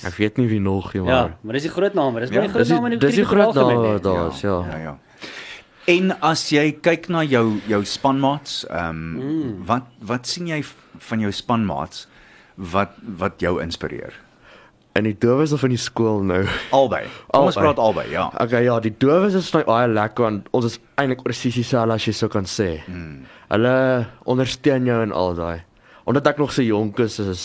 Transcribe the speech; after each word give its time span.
Ek 0.03 0.17
weet 0.17 0.39
nie 0.41 0.49
wie 0.49 0.61
nog 0.61 0.93
nie, 0.95 1.03
Ja, 1.05 1.05
maar 1.05 1.39
maar 1.43 1.59
dis 1.59 1.69
die 1.69 1.73
groot 1.73 1.95
name. 1.95 2.21
Dis 2.21 2.31
Ja, 2.31 2.41
baie 2.41 2.49
groot 2.49 2.65
dis 2.65 2.69
die, 2.69 2.75
name 2.75 2.93
in 2.93 2.99
dis 2.99 3.15
die 3.15 3.25
groot 3.25 3.55
name 3.55 3.75
daar. 3.83 4.01
daar, 4.01 4.31
is, 4.33 4.41
ja. 4.41 4.59
Ja, 4.71 4.79
ja. 4.79 4.99
En 5.91 6.15
as 6.23 6.49
jy 6.55 6.79
kyk 6.79 7.09
na 7.11 7.25
jou 7.27 7.59
jou 7.67 7.85
spanmaats, 7.85 8.63
ehm 8.71 8.89
um, 8.89 9.23
mm. 9.23 9.55
wat 9.67 9.89
wat 9.99 10.27
sien 10.27 10.47
jy 10.47 10.63
van 10.99 11.21
jou 11.21 11.33
spanmaats 11.33 12.07
wat 12.55 12.95
wat 13.19 13.41
jou 13.43 13.59
inspireer? 13.63 14.15
In 14.95 15.05
die 15.09 15.17
dowes 15.19 15.53
of 15.53 15.63
in 15.65 15.73
die 15.73 15.81
skool 15.81 16.21
nou. 16.23 16.43
Albei. 16.71 17.07
Kom 17.33 17.49
ons 17.49 17.57
praat 17.57 17.79
albei, 17.81 18.11
ja. 18.13 18.29
Okay, 18.39 18.63
ja, 18.65 18.77
die 18.81 18.93
dowes 18.93 19.35
is 19.35 19.49
nou 19.55 19.65
baie 19.65 19.89
lekker 19.89 20.27
want 20.27 20.51
ons 20.53 20.69
is 20.69 20.79
eintlik 21.01 21.25
presies 21.25 21.57
dieselfde 21.57 21.97
as 21.97 22.07
jy 22.07 22.15
sou 22.15 22.29
kan 22.33 22.45
sê. 22.45 22.83
Mm. 22.87 23.23
Hulle 23.53 24.07
ondersteun 24.25 24.87
jou 24.89 25.03
en 25.05 25.13
al 25.13 25.35
daai. 25.37 25.61
Omdat 26.09 26.27
ek 26.33 26.39
nog 26.41 26.53
so 26.53 26.63
jonk 26.65 26.99
is, 27.05 27.19
is 27.21 27.43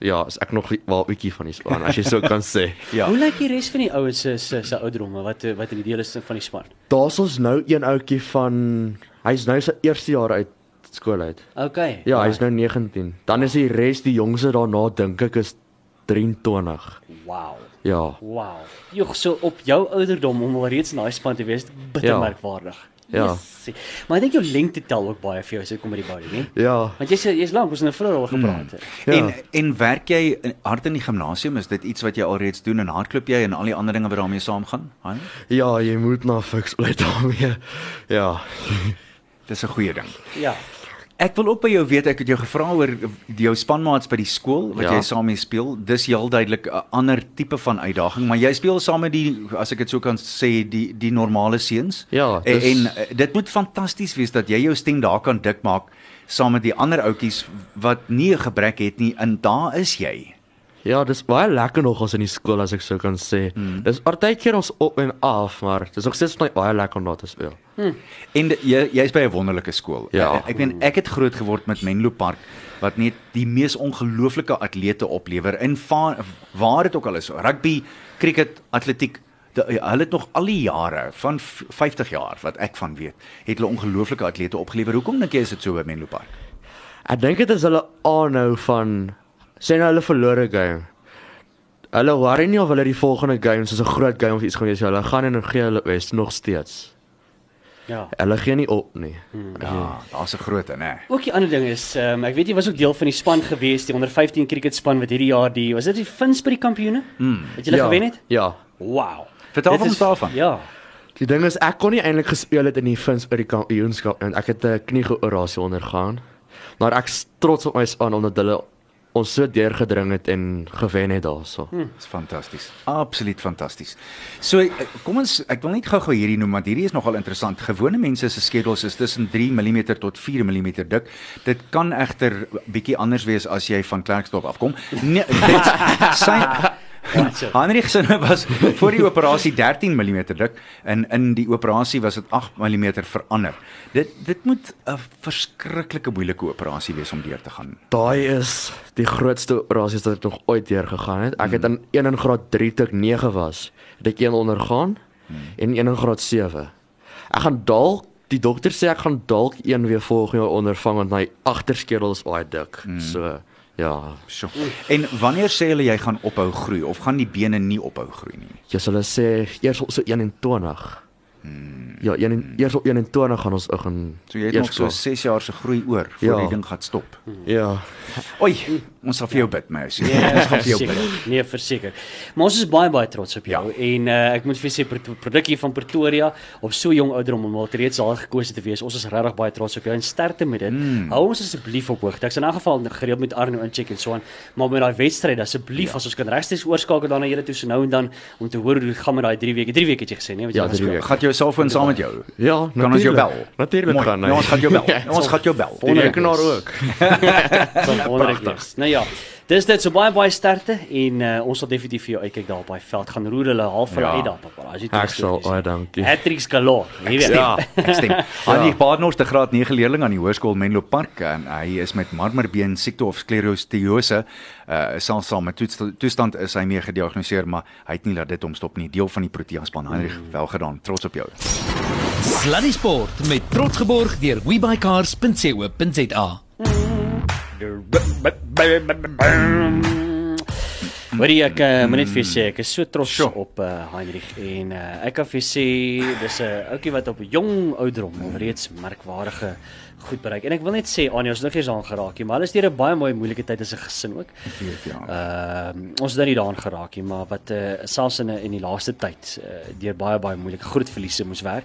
ja, 0.00 0.22
is 0.26 0.38
ek 0.40 0.52
nog 0.56 0.70
wel 0.70 1.02
'n 1.02 1.06
bietjie 1.06 1.32
van 1.34 1.46
die 1.46 1.52
span 1.54 1.82
as 1.84 1.96
jy 1.96 2.02
sou 2.02 2.20
kan 2.20 2.40
sê. 2.40 2.72
Ja. 2.96 3.06
Hoe 3.06 3.18
lyk 3.18 3.36
die 3.38 3.48
res 3.48 3.68
van 3.70 3.80
die 3.80 3.92
ouens 3.92 4.20
se 4.20 4.36
se 4.38 4.62
se 4.62 4.78
ouderdomme 4.80 5.22
wat 5.22 5.44
wat 5.56 5.70
in 5.72 5.82
die 5.82 5.90
deel 5.92 5.98
is 6.00 6.16
van 6.24 6.36
die 6.36 6.42
span? 6.42 6.64
Daar's 6.88 7.18
ons 7.18 7.38
nou 7.38 7.62
een 7.66 7.84
ouetjie 7.84 8.22
van 8.22 8.96
hy's 9.24 9.46
nou 9.46 9.60
sy 9.60 9.72
eerste 9.82 10.10
jaar 10.12 10.32
uit 10.32 10.48
skool 10.90 11.20
uit. 11.20 11.38
Okay. 11.54 12.02
Ja, 12.04 12.22
hy's 12.24 12.40
nou 12.40 12.50
19. 12.50 13.14
Dan 13.26 13.42
is 13.42 13.52
die 13.52 13.68
res 13.68 14.02
die 14.02 14.14
jongste 14.14 14.50
daarna 14.50 14.88
dink 14.94 15.22
ek 15.22 15.36
is 15.36 15.54
23. 16.06 17.02
Wow. 17.26 17.54
Ja. 17.82 18.16
Wow. 18.20 18.64
Jog, 18.92 19.14
so 19.16 19.38
op 19.40 19.60
jou 19.64 19.86
ouderdom 19.92 20.42
om 20.42 20.56
al 20.56 20.68
reeds 20.68 20.92
in 20.92 20.98
daai 20.98 21.12
span 21.12 21.36
te 21.36 21.44
wees, 21.44 21.64
bitter 21.92 22.10
Ja. 22.10 22.18
merkwaardig. 22.18 22.76
Ja. 23.12 23.24
Jessie. 23.26 23.74
Maar 24.08 24.16
ek 24.16 24.22
dink 24.22 24.32
jou 24.32 24.44
lengte 24.52 24.82
tel 24.86 25.08
ook 25.08 25.20
baie 25.20 25.42
vir 25.42 25.50
jou 25.50 25.62
as 25.62 25.68
dit 25.68 25.80
kom 25.80 25.90
by 25.90 25.96
die 25.96 26.04
body, 26.06 26.26
nie? 26.32 26.44
Ja. 26.54 26.92
Want 26.98 27.10
jy's 27.10 27.22
jy's 27.22 27.52
lank, 27.52 27.70
ons 27.70 27.80
het 27.80 27.88
nou 27.88 27.94
vroeër 27.96 28.16
al 28.16 28.26
gepraat. 28.26 28.70
het. 28.70 28.82
Ja. 29.06 29.12
En 29.12 29.34
en 29.52 29.76
werk 29.76 30.08
jy 30.08 30.38
in- 30.42 30.54
hard 30.62 30.86
in 30.86 30.92
die 30.92 31.02
gimnasium? 31.02 31.56
Is 31.56 31.66
dit 31.66 31.84
iets 31.84 32.02
wat 32.02 32.16
jy 32.16 32.22
alreeds 32.24 32.62
doen 32.62 32.78
en 32.80 32.88
hardloop 32.88 33.26
jy 33.28 33.42
en 33.44 33.52
al 33.52 33.64
die 33.64 33.74
ander 33.74 33.92
dinge 33.92 34.08
wat 34.08 34.18
daarmee 34.18 34.40
saamgaan? 34.40 34.90
Ja, 35.48 35.78
jy 35.80 35.96
moet 35.96 36.24
na 36.24 36.40
fiks 36.40 36.74
bly 36.74 36.94
daarmee. 36.94 37.56
Ja. 38.08 38.40
Dis 39.46 39.62
'n 39.64 39.68
goeie 39.68 39.92
ding. 39.92 40.06
Ja. 40.38 40.54
Ek 41.20 41.34
wil 41.36 41.50
ook 41.52 41.60
by 41.60 41.68
jou 41.68 41.82
weet, 41.84 42.06
ek 42.08 42.22
het 42.22 42.30
jou 42.32 42.36
gevra 42.40 42.70
oor 42.72 42.88
jou 43.36 43.50
spanmaats 43.54 44.08
by 44.08 44.16
die 44.16 44.24
skool 44.28 44.70
wat 44.72 44.84
Ja. 44.86 44.92
jy 44.96 45.02
saam 45.04 45.26
mee 45.28 45.36
speel. 45.36 45.76
Dis 45.76 46.06
heel 46.06 46.28
duidelik 46.32 46.66
'n 46.66 46.80
ander 46.90 47.20
tipe 47.36 47.58
van 47.58 47.78
uitdaging, 47.80 48.26
maar 48.26 48.38
jy 48.38 48.52
speel 48.54 48.80
saam 48.80 49.00
met 49.00 49.12
die 49.12 49.36
as 49.58 49.70
ek 49.72 49.78
dit 49.78 49.90
so 49.90 50.00
kan 50.00 50.16
sê, 50.16 50.64
die 50.68 50.94
die 50.96 51.10
normale 51.12 51.58
seuns. 51.58 52.06
Ja, 52.10 52.40
en, 52.44 52.58
dis- 52.58 52.64
en 52.64 52.86
eh, 52.96 53.14
dit 53.16 53.34
moet 53.34 53.48
fantasties 53.48 54.14
wees 54.16 54.30
dat 54.30 54.48
jy 54.48 54.62
jou 54.62 54.74
stem 54.74 55.00
daar 55.00 55.20
kan 55.20 55.38
dik 55.42 55.62
maak 55.62 55.82
saam 56.26 56.52
met 56.52 56.62
die 56.62 56.74
ander 56.74 57.00
ouetjies 57.02 57.44
wat 57.76 58.08
nie 58.08 58.32
'n 58.34 58.38
gebrek 58.38 58.78
het 58.78 58.98
nie 58.98 59.14
en 59.18 59.38
daar 59.42 59.76
is 59.76 59.96
jy. 59.98 60.34
Ja, 60.82 61.04
dis 61.04 61.20
baie 61.24 61.50
lekker 61.52 61.82
nog 61.84 62.00
ons 62.00 62.14
in 62.16 62.20
die 62.24 62.28
skool 62.30 62.60
as 62.64 62.72
ek 62.72 62.80
sou 62.80 62.96
kan 62.98 63.18
sê. 63.20 63.50
Mm. 63.54 63.82
Dis 63.84 63.98
partykeer 64.00 64.54
ons 64.56 64.70
op 64.80 64.98
en 65.02 65.12
af, 65.20 65.58
maar 65.62 65.84
dis 65.92 66.04
nog 66.04 66.14
steeds 66.16 66.38
net 66.40 66.54
baie 66.56 66.72
lekker 66.74 66.96
om 67.02 67.04
daar 67.04 67.16
te 67.20 67.26
speel. 67.28 67.52
En 68.32 68.48
de- 68.48 68.58
jy 68.62 68.88
jy's 68.92 69.12
by 69.12 69.20
'n 69.26 69.30
wonderlike 69.30 69.72
skool. 69.72 70.08
Ja. 70.12 70.34
Ek, 70.36 70.48
ek 70.50 70.56
meen 70.58 70.76
ek 70.82 70.94
het 70.94 71.08
groot 71.08 71.34
geword 71.34 71.66
met 71.66 71.82
Menlo 71.82 72.10
Park 72.10 72.36
wat 72.80 72.96
net 72.96 73.12
die 73.32 73.46
mees 73.46 73.76
ongelooflike 73.76 74.56
atlete 74.58 75.06
oplewer 75.06 75.60
in 75.60 75.76
va, 75.76 76.16
waar 76.54 76.82
dit 76.84 76.96
ook 76.96 77.06
al 77.06 77.14
is. 77.16 77.28
Rugby, 77.28 77.82
cricket, 78.18 78.60
atletiek 78.72 79.20
De, 79.52 79.64
hulle 79.66 79.98
het 80.04 80.10
nog 80.12 80.28
al 80.32 80.44
die 80.44 80.62
jare 80.62 81.08
van 81.12 81.40
v- 81.40 81.62
50 81.68 82.10
jaar 82.10 82.38
wat 82.42 82.56
ek 82.58 82.76
van 82.76 82.94
weet, 82.94 83.14
het 83.44 83.58
hulle 83.58 83.70
ongelooflike 83.70 84.24
atlete 84.24 84.56
opgelewer. 84.56 84.94
Hoekom 84.94 85.18
dink 85.18 85.32
jy 85.32 85.40
is 85.40 85.50
dit 85.50 85.62
so 85.62 85.72
by 85.74 85.82
Menlo 85.84 86.06
Park? 86.06 86.28
Ek 87.06 87.20
dink 87.20 87.36
dit 87.38 87.50
is 87.50 87.62
hulle 87.62 87.84
aanhou 88.04 88.56
van 88.56 89.10
sê 89.60 89.76
nou 89.78 89.86
hulle 89.92 90.02
verloor 90.02 90.38
'n 90.40 90.50
game. 90.50 90.80
Hulle 91.92 92.14
worry 92.16 92.46
nie 92.46 92.58
of 92.62 92.68
hulle 92.68 92.84
die 92.84 92.94
volgende 92.96 93.38
game 93.42 93.66
soos 93.66 93.80
'n 93.80 93.84
groot 93.84 94.16
game 94.22 94.34
of 94.34 94.42
iets 94.42 94.54
gaan 94.56 94.66
wees. 94.66 94.80
Hulle 94.80 95.02
gaan 95.02 95.24
en 95.24 95.42
gee 95.44 95.62
hulle 95.62 95.82
bes 95.82 96.12
nog 96.12 96.32
steeds. 96.32 96.94
Ja. 97.86 98.08
Hulle 98.16 98.36
gee 98.38 98.54
nie 98.54 98.68
op 98.68 98.94
nie. 98.94 99.16
Ja, 99.60 99.98
daar's 100.12 100.34
'n 100.34 100.38
groot 100.38 100.68
een, 100.68 100.80
hè. 100.80 100.94
Ook 101.08 101.24
die 101.24 101.32
ander 101.32 101.48
ding 101.48 101.64
is, 101.66 101.96
um, 101.96 102.24
ek 102.24 102.34
weet 102.34 102.46
jy 102.48 102.54
was 102.54 102.68
ook 102.68 102.76
deel 102.76 102.94
van 102.94 103.06
die 103.06 103.14
span 103.16 103.42
gewees, 103.42 103.86
die 103.86 103.94
onder 103.94 104.08
15 104.08 104.46
cricketspan 104.46 104.98
wat 105.00 105.08
hierdie 105.10 105.26
jaar 105.32 105.52
die 105.52 105.74
was 105.74 105.84
dit 105.84 105.94
die 105.96 106.04
Finsbury 106.04 106.56
kampioene? 106.56 107.02
Mm. 107.18 107.40
Het 107.56 107.64
julle 107.64 107.76
ja, 107.76 107.84
gewen 107.84 108.02
het? 108.02 108.20
Ja. 108.28 108.54
Wow. 108.78 109.26
Vertel 109.52 109.72
Dit 109.72 109.80
ons 109.82 109.92
is- 109.92 109.98
daarvan. 109.98 110.30
Ja. 110.34 110.58
Die 111.14 111.26
ding 111.26 111.44
is 111.44 111.56
ek 111.58 111.78
kon 111.78 111.90
nie 111.90 112.00
eintlik 112.00 112.26
gespeel 112.26 112.64
het 112.64 112.76
in 112.76 112.84
die 112.84 112.96
Fins 112.96 113.26
by 113.28 113.36
die 113.36 113.44
kampioenskap 113.44 114.22
en 114.22 114.34
ek 114.34 114.46
het 114.46 114.64
'n 114.64 114.80
kniegeoperasie 114.84 115.62
ondergaan. 115.62 116.20
Maar 116.78 116.92
ek's 116.92 117.26
trots 117.38 117.66
op 117.66 117.74
my 117.74 117.84
span 117.84 118.14
omdat 118.14 118.36
hulle 118.36 118.62
ons 119.18 119.32
so 119.34 119.46
deurgedring 119.50 120.12
het 120.14 120.28
en 120.30 120.42
gewen 120.70 121.10
het 121.10 121.22
daarso. 121.22 121.66
Hm. 121.70 121.88
Dis 121.96 122.06
fantasties. 122.06 122.70
Absoluut 122.84 123.40
fantasties. 123.40 123.96
So 124.38 124.62
eh, 124.62 124.86
kom 125.02 125.18
ons 125.22 125.40
ek 125.50 125.64
wil 125.64 125.74
net 125.74 125.88
gou-gou 125.90 126.14
hierdie 126.14 126.38
noem 126.38 126.58
want 126.58 126.70
hierdie 126.70 126.86
is 126.86 126.94
nogal 126.94 127.18
interessant. 127.18 127.60
Gewone 127.66 127.98
mense 127.98 128.30
se 128.30 128.42
skedules 128.44 128.84
is 128.86 128.98
tussen 128.98 129.28
3 129.32 129.50
mm 129.56 129.82
tot 129.98 130.18
4 130.18 130.46
mm 130.46 130.70
dik. 130.92 131.10
Dit 131.44 131.66
kan 131.74 131.92
egter 131.92 132.44
bietjie 132.70 132.98
anders 132.98 133.26
wees 133.26 133.48
as 133.50 133.66
jy 133.70 133.82
van 133.90 134.06
Klerksdorp 134.06 134.46
afkom. 134.46 134.76
Nee, 135.02 135.26
dit 135.26 135.72
sy 136.20 136.38
Heinrich 137.52 137.90
se 137.90 138.02
was 138.18 138.46
voor 138.78 138.90
die 138.90 139.04
operasie 139.04 139.52
13 139.54 139.94
mm 139.96 140.22
dik 140.36 140.58
en 140.84 141.06
in 141.10 141.34
die 141.34 141.46
operasie 141.50 142.00
was 142.00 142.14
dit 142.14 142.24
8 142.30 142.58
mm 142.58 142.92
verander. 143.02 143.54
Dit 143.92 144.12
dit 144.24 144.44
moet 144.44 144.74
'n 144.86 144.98
verskriklike 145.20 146.10
moeilike 146.10 146.46
operasie 146.46 146.94
wees 146.94 147.12
om 147.12 147.22
deur 147.22 147.40
te 147.40 147.50
gaan. 147.50 147.76
Daai 147.88 148.26
is 148.38 148.72
die 148.94 149.06
grootste 149.06 149.62
operasies 149.62 150.04
wat 150.04 150.16
ek 150.16 150.22
nog 150.22 150.38
ooit 150.46 150.68
deur 150.68 150.86
gegaan 150.86 151.20
het. 151.20 151.34
Ek 151.40 151.50
het 151.50 151.64
in 151.64 151.80
1 151.90 152.06
in 152.06 152.18
graad 152.18 152.50
3 152.50 152.74
tot 152.74 152.92
9 152.92 153.32
was, 153.32 153.72
het 153.98 154.06
ek 154.06 154.20
een 154.20 154.32
ondergaan 154.32 154.96
en 155.56 155.76
een 155.76 155.86
in 155.88 155.96
graad 155.96 156.20
7. 156.20 156.70
Ek 157.30 157.42
gaan 157.42 157.62
dalk 157.64 158.04
die 158.30 158.38
dokter 158.38 158.70
sê 158.70 158.88
ek 158.90 158.98
gaan 158.98 159.22
dalk 159.26 159.54
een 159.62 159.86
weer 159.86 160.00
volgende 160.00 160.44
jaar 160.44 160.54
ondervang 160.54 160.96
want 160.96 161.10
my 161.10 161.28
agterskedel 161.42 162.10
is 162.10 162.22
baie 162.22 162.44
dik. 162.48 162.82
So 162.98 163.40
ja, 163.80 164.14
So. 164.26 164.48
En 164.88 165.06
wanneer 165.20 165.48
sê 165.50 165.70
hulle 165.72 165.84
jy 165.88 165.98
gaan 165.98 166.18
ophou 166.22 166.50
groei 166.52 166.82
of 166.82 166.98
gaan 167.04 167.16
die 167.20 167.26
bene 167.28 167.58
nie 167.58 167.80
ophou 167.80 168.06
groei 168.12 168.36
nie? 168.38 168.54
jy 168.70 168.78
sal 168.78 168.94
sê 169.02 169.46
eers 169.64 169.82
so 169.88 170.02
21. 170.04 170.98
Ja, 172.04 172.14
een, 172.16 172.54
eers 172.60 172.74
op 172.76 172.84
21 172.86 173.40
gaan 173.40 173.52
ons 173.56 173.66
begin. 173.66 173.96
So 174.28 174.38
jy 174.38 174.50
het 174.50 174.54
nog 174.60 174.72
so 174.72 174.88
6 174.88 175.22
jaar 175.24 175.40
se 175.40 175.52
groei 175.52 175.82
oor 175.88 176.06
voor 176.18 176.28
Ja. 176.28 176.36
die 176.40 176.48
ding 176.48 176.64
gaan 176.66 176.82
stop. 176.82 177.18
Ja. 177.44 177.78
Oei, 178.42 178.56
ons 179.06 179.16
sal 179.16 179.26
vir 179.32 179.38
jou 179.38 179.48
bid, 179.48 179.64
my 179.72 179.82
ou. 179.86 179.90
seun. 179.90 180.08
Ja, 180.12 180.28
Ons 180.36 180.46
gaan 180.50 180.60
vir 180.60 180.70
jou 180.70 180.78
verseker. 180.78 180.94
bid. 181.00 181.26
Nee, 181.32 181.44
verseker. 181.44 181.92
Maar 182.34 182.44
ons 182.44 182.58
is 182.60 182.66
baie 182.68 182.90
baie 182.90 183.08
trots 183.08 183.36
op 183.36 183.46
jou 183.48 183.62
ja. 183.72 183.76
en 183.86 184.06
uh, 184.12 184.34
ek 184.36 184.44
moet 184.44 184.58
vir 184.60 184.70
sê 184.70 184.84
pro- 184.88 185.14
produk 185.20 185.46
hier 185.46 185.58
van 185.58 185.72
Pretoria 185.72 186.32
op 186.60 186.72
so 186.76 186.92
jong 186.92 187.10
ouderdom 187.16 187.44
om 187.48 187.56
al 187.56 187.68
reeds 187.72 187.96
daar 187.96 188.16
gekose 188.16 188.52
te 188.52 188.60
wees. 188.60 188.82
Ons 188.82 188.94
is 189.00 189.06
regtig 189.08 189.34
baie 189.38 189.50
trots 189.56 189.76
op 189.80 189.84
jou 189.88 189.94
en 189.94 190.02
sterkte 190.04 190.44
met 190.44 190.60
dit. 190.60 190.70
Mm. 190.72 191.08
Hou 191.10 191.28
ons 191.28 191.40
asseblief 191.40 191.88
op 191.90 192.00
hoogte. 192.04 192.26
Ek 192.26 192.32
sal 192.32 192.42
in 192.44 192.48
'n 192.50 192.58
geval 192.60 192.80
gereeld 193.00 193.20
met 193.20 193.32
Arno 193.34 193.62
incheck 193.64 193.90
en 193.90 193.96
so 193.96 194.12
aan, 194.12 194.22
maar 194.54 194.68
met 194.68 194.80
daai 194.82 194.94
wedstryd 194.94 195.40
asseblief 195.40 195.90
ja. 195.90 195.96
as 195.96 196.04
ons 196.04 196.14
kan 196.14 196.28
regstreeks 196.28 196.66
oorskakel 196.66 197.08
dan 197.08 197.20
na 197.20 197.26
julle 197.26 197.42
toe 197.42 197.54
so 197.54 197.66
nou 197.66 197.82
en 197.84 197.90
dan 197.90 198.10
om 198.38 198.48
te 198.48 198.58
hoor 198.58 198.76
hoe 198.76 198.86
dit 198.92 198.96
gaan 198.98 199.14
met 199.14 199.24
daai 199.24 199.36
3 199.38 199.54
weke. 199.54 199.72
3 199.72 199.86
weke 199.86 200.04
het 200.04 200.10
jy 200.10 200.16
gesê, 200.20 200.36
nee, 200.36 200.46
wat 200.46 200.54
jy 200.54 200.60
Ja, 200.62 200.68
gesê. 200.68 200.84
weke. 200.84 201.02
Gaan 201.02 201.18
jou 201.20 201.32
selfoon 201.32 201.70
saam 201.70 201.86
met 201.86 201.96
jou? 201.96 202.12
Ja, 202.36 202.68
Kan 202.76 202.92
ons 202.92 203.02
jou 203.02 203.14
bel? 203.14 203.32
Natuurlik 203.56 204.02
gaan 204.02 204.20
Ja, 204.22 204.34
ons 204.34 204.46
gaan 204.46 204.60
jou 204.60 204.72
bel. 204.72 204.84
Ja, 204.90 205.02
ons 205.08 205.26
gaan 205.28 205.40
jou 205.42 205.54
bel. 205.56 205.78
Die 205.80 205.94
rekenaar 206.00 206.38
ook. 206.38 206.68
Sal 207.84 207.96
wonderlik 208.06 208.44
wees. 208.44 208.74
Ja, 208.90 209.02
dis 209.50 209.66
dit 209.66 209.82
so 209.82 209.90
baie 209.90 210.12
baie 210.14 210.30
sterkte 210.30 210.76
en 210.90 211.20
uh, 211.20 211.28
ons 211.46 211.58
sal 211.58 211.68
definitief 211.68 212.04
vir 212.06 212.12
jou 212.14 212.20
uitkyk 212.22 212.46
daar 212.48 212.60
op 212.62 212.68
daai 212.70 212.80
veld. 212.86 213.10
Gaan 213.10 213.26
roer 213.32 213.46
hulle 213.50 213.62
half 213.74 213.94
hulle 213.94 214.06
Ja. 214.06 214.12
uit 214.16 214.24
daar 214.24 214.38
papa. 214.42 214.62
As 214.74 214.80
jy 214.82 214.88
Ek 214.92 215.10
sal, 215.14 215.40
baie 215.44 215.62
dankie. 215.62 216.04
Hattricks 216.06 216.46
galore. 216.46 216.86
Jy 217.04 217.18
weet. 217.18 217.34
Ja. 217.34 217.56
Ek 217.76 217.94
stem. 217.98 218.14
Annie 218.52 218.74
Badenhorst, 218.78 219.20
'n 219.20 219.24
graad 219.26 219.52
9 219.52 219.74
leerling 219.74 220.02
aan 220.06 220.10
die 220.14 220.18
Hoërskool 220.22 220.54
Menlo 220.54 220.80
Park 220.80 221.20
en 221.20 221.46
hy 221.50 221.78
is 221.82 221.92
met 221.94 222.12
marmerbeen 222.12 222.76
siekte 222.76 223.04
of 223.04 223.18
sklerose. 223.18 224.24
Uh 224.68 224.98
selfs 224.98 225.26
saam 225.28 225.44
met 225.44 225.56
toestand, 225.98 226.36
is 226.36 226.54
hy 226.54 226.64
mee 226.64 226.80
gediagnoseer, 226.80 227.46
maar 227.48 227.64
hy 227.86 227.92
het 227.98 228.04
nie 228.06 228.14
laat 228.14 228.28
dit 228.28 228.42
hom 228.42 228.54
stop 228.54 228.76
nie. 228.76 228.88
Deel 228.88 229.08
van 229.08 229.22
die 229.22 229.30
Protea 229.30 229.64
span. 229.64 229.86
Heinrich, 229.86 230.18
wel 230.32 230.46
gedaan. 230.46 230.80
Trots 230.82 231.04
op 231.04 231.14
jou. 231.14 231.26
Sluddy 232.22 232.70
Sport 232.72 233.28
met 233.28 233.42
trots 233.50 233.76
geborg 233.76 234.18
deur 234.20 234.40
webycars.co.za. 234.44 236.40
Hoorie 241.20 241.42
ek 241.44 241.58
uh, 241.60 241.84
moet 241.90 242.00
net 242.00 242.08
vir 242.08 242.22
jou 242.22 242.28
sê 242.30 242.42
ek 242.48 242.62
is 242.62 242.70
so 242.72 242.86
trots 242.88 243.12
Sjoe. 243.12 243.28
op 243.42 243.60
uh, 243.60 243.66
Heinrich 243.92 244.30
en 244.40 244.70
uh, 244.72 245.04
ek 245.04 245.18
kan 245.18 245.26
vir 245.28 245.40
jou 245.42 245.46
sê 245.50 245.64
dis 246.22 246.38
'n 246.40 246.70
ouetjie 246.72 246.94
wat 246.94 247.10
op 247.12 247.20
jong 247.20 247.74
ouderdom 247.76 248.38
reeds 248.40 248.70
merkwaardige 248.80 249.50
goed 250.02 250.20
bereik. 250.22 250.44
En 250.44 250.52
ek 250.52 250.62
wil 250.62 250.72
net 250.72 250.86
sê 250.88 251.08
Anja, 251.12 251.30
ons 251.30 251.38
het 251.38 251.42
nog 251.42 251.52
nie 251.54 251.62
eens 251.62 251.68
aan 251.70 251.84
geraak 251.84 252.18
nie, 252.18 252.24
maar 252.26 252.36
hulle 252.36 252.44
is 252.48 252.52
deur 252.52 252.66
'n 252.70 252.76
baie 252.76 252.94
mooi 252.96 253.12
moeilike 253.14 253.44
tyd 253.44 253.60
as 253.60 253.72
'n 253.72 253.76
gesin 253.78 254.16
ook. 254.18 254.28
Ek 254.46 254.58
weet 254.60 254.84
ja. 254.84 254.98
Ehm 255.72 255.78
uh, 255.78 256.02
ons 256.02 256.12
het 256.12 256.16
nou 256.16 256.26
nie 256.26 256.34
daaraan 256.34 256.56
geraak 256.60 256.96
nie, 256.96 257.04
maar 257.04 257.26
wat 257.28 257.50
uh, 257.50 257.72
selfs 257.84 258.18
in 258.20 258.26
'n- 258.30 258.42
in 258.44 258.50
die 258.50 258.60
laaste 258.60 258.96
tyd 258.96 259.38
uh, 259.42 259.48
deur 259.78 259.94
baie 259.94 260.18
baie 260.18 260.36
moeilike 260.36 260.64
groot 260.64 260.88
verliese 260.90 261.24
moes 261.26 261.40
werk. 261.42 261.64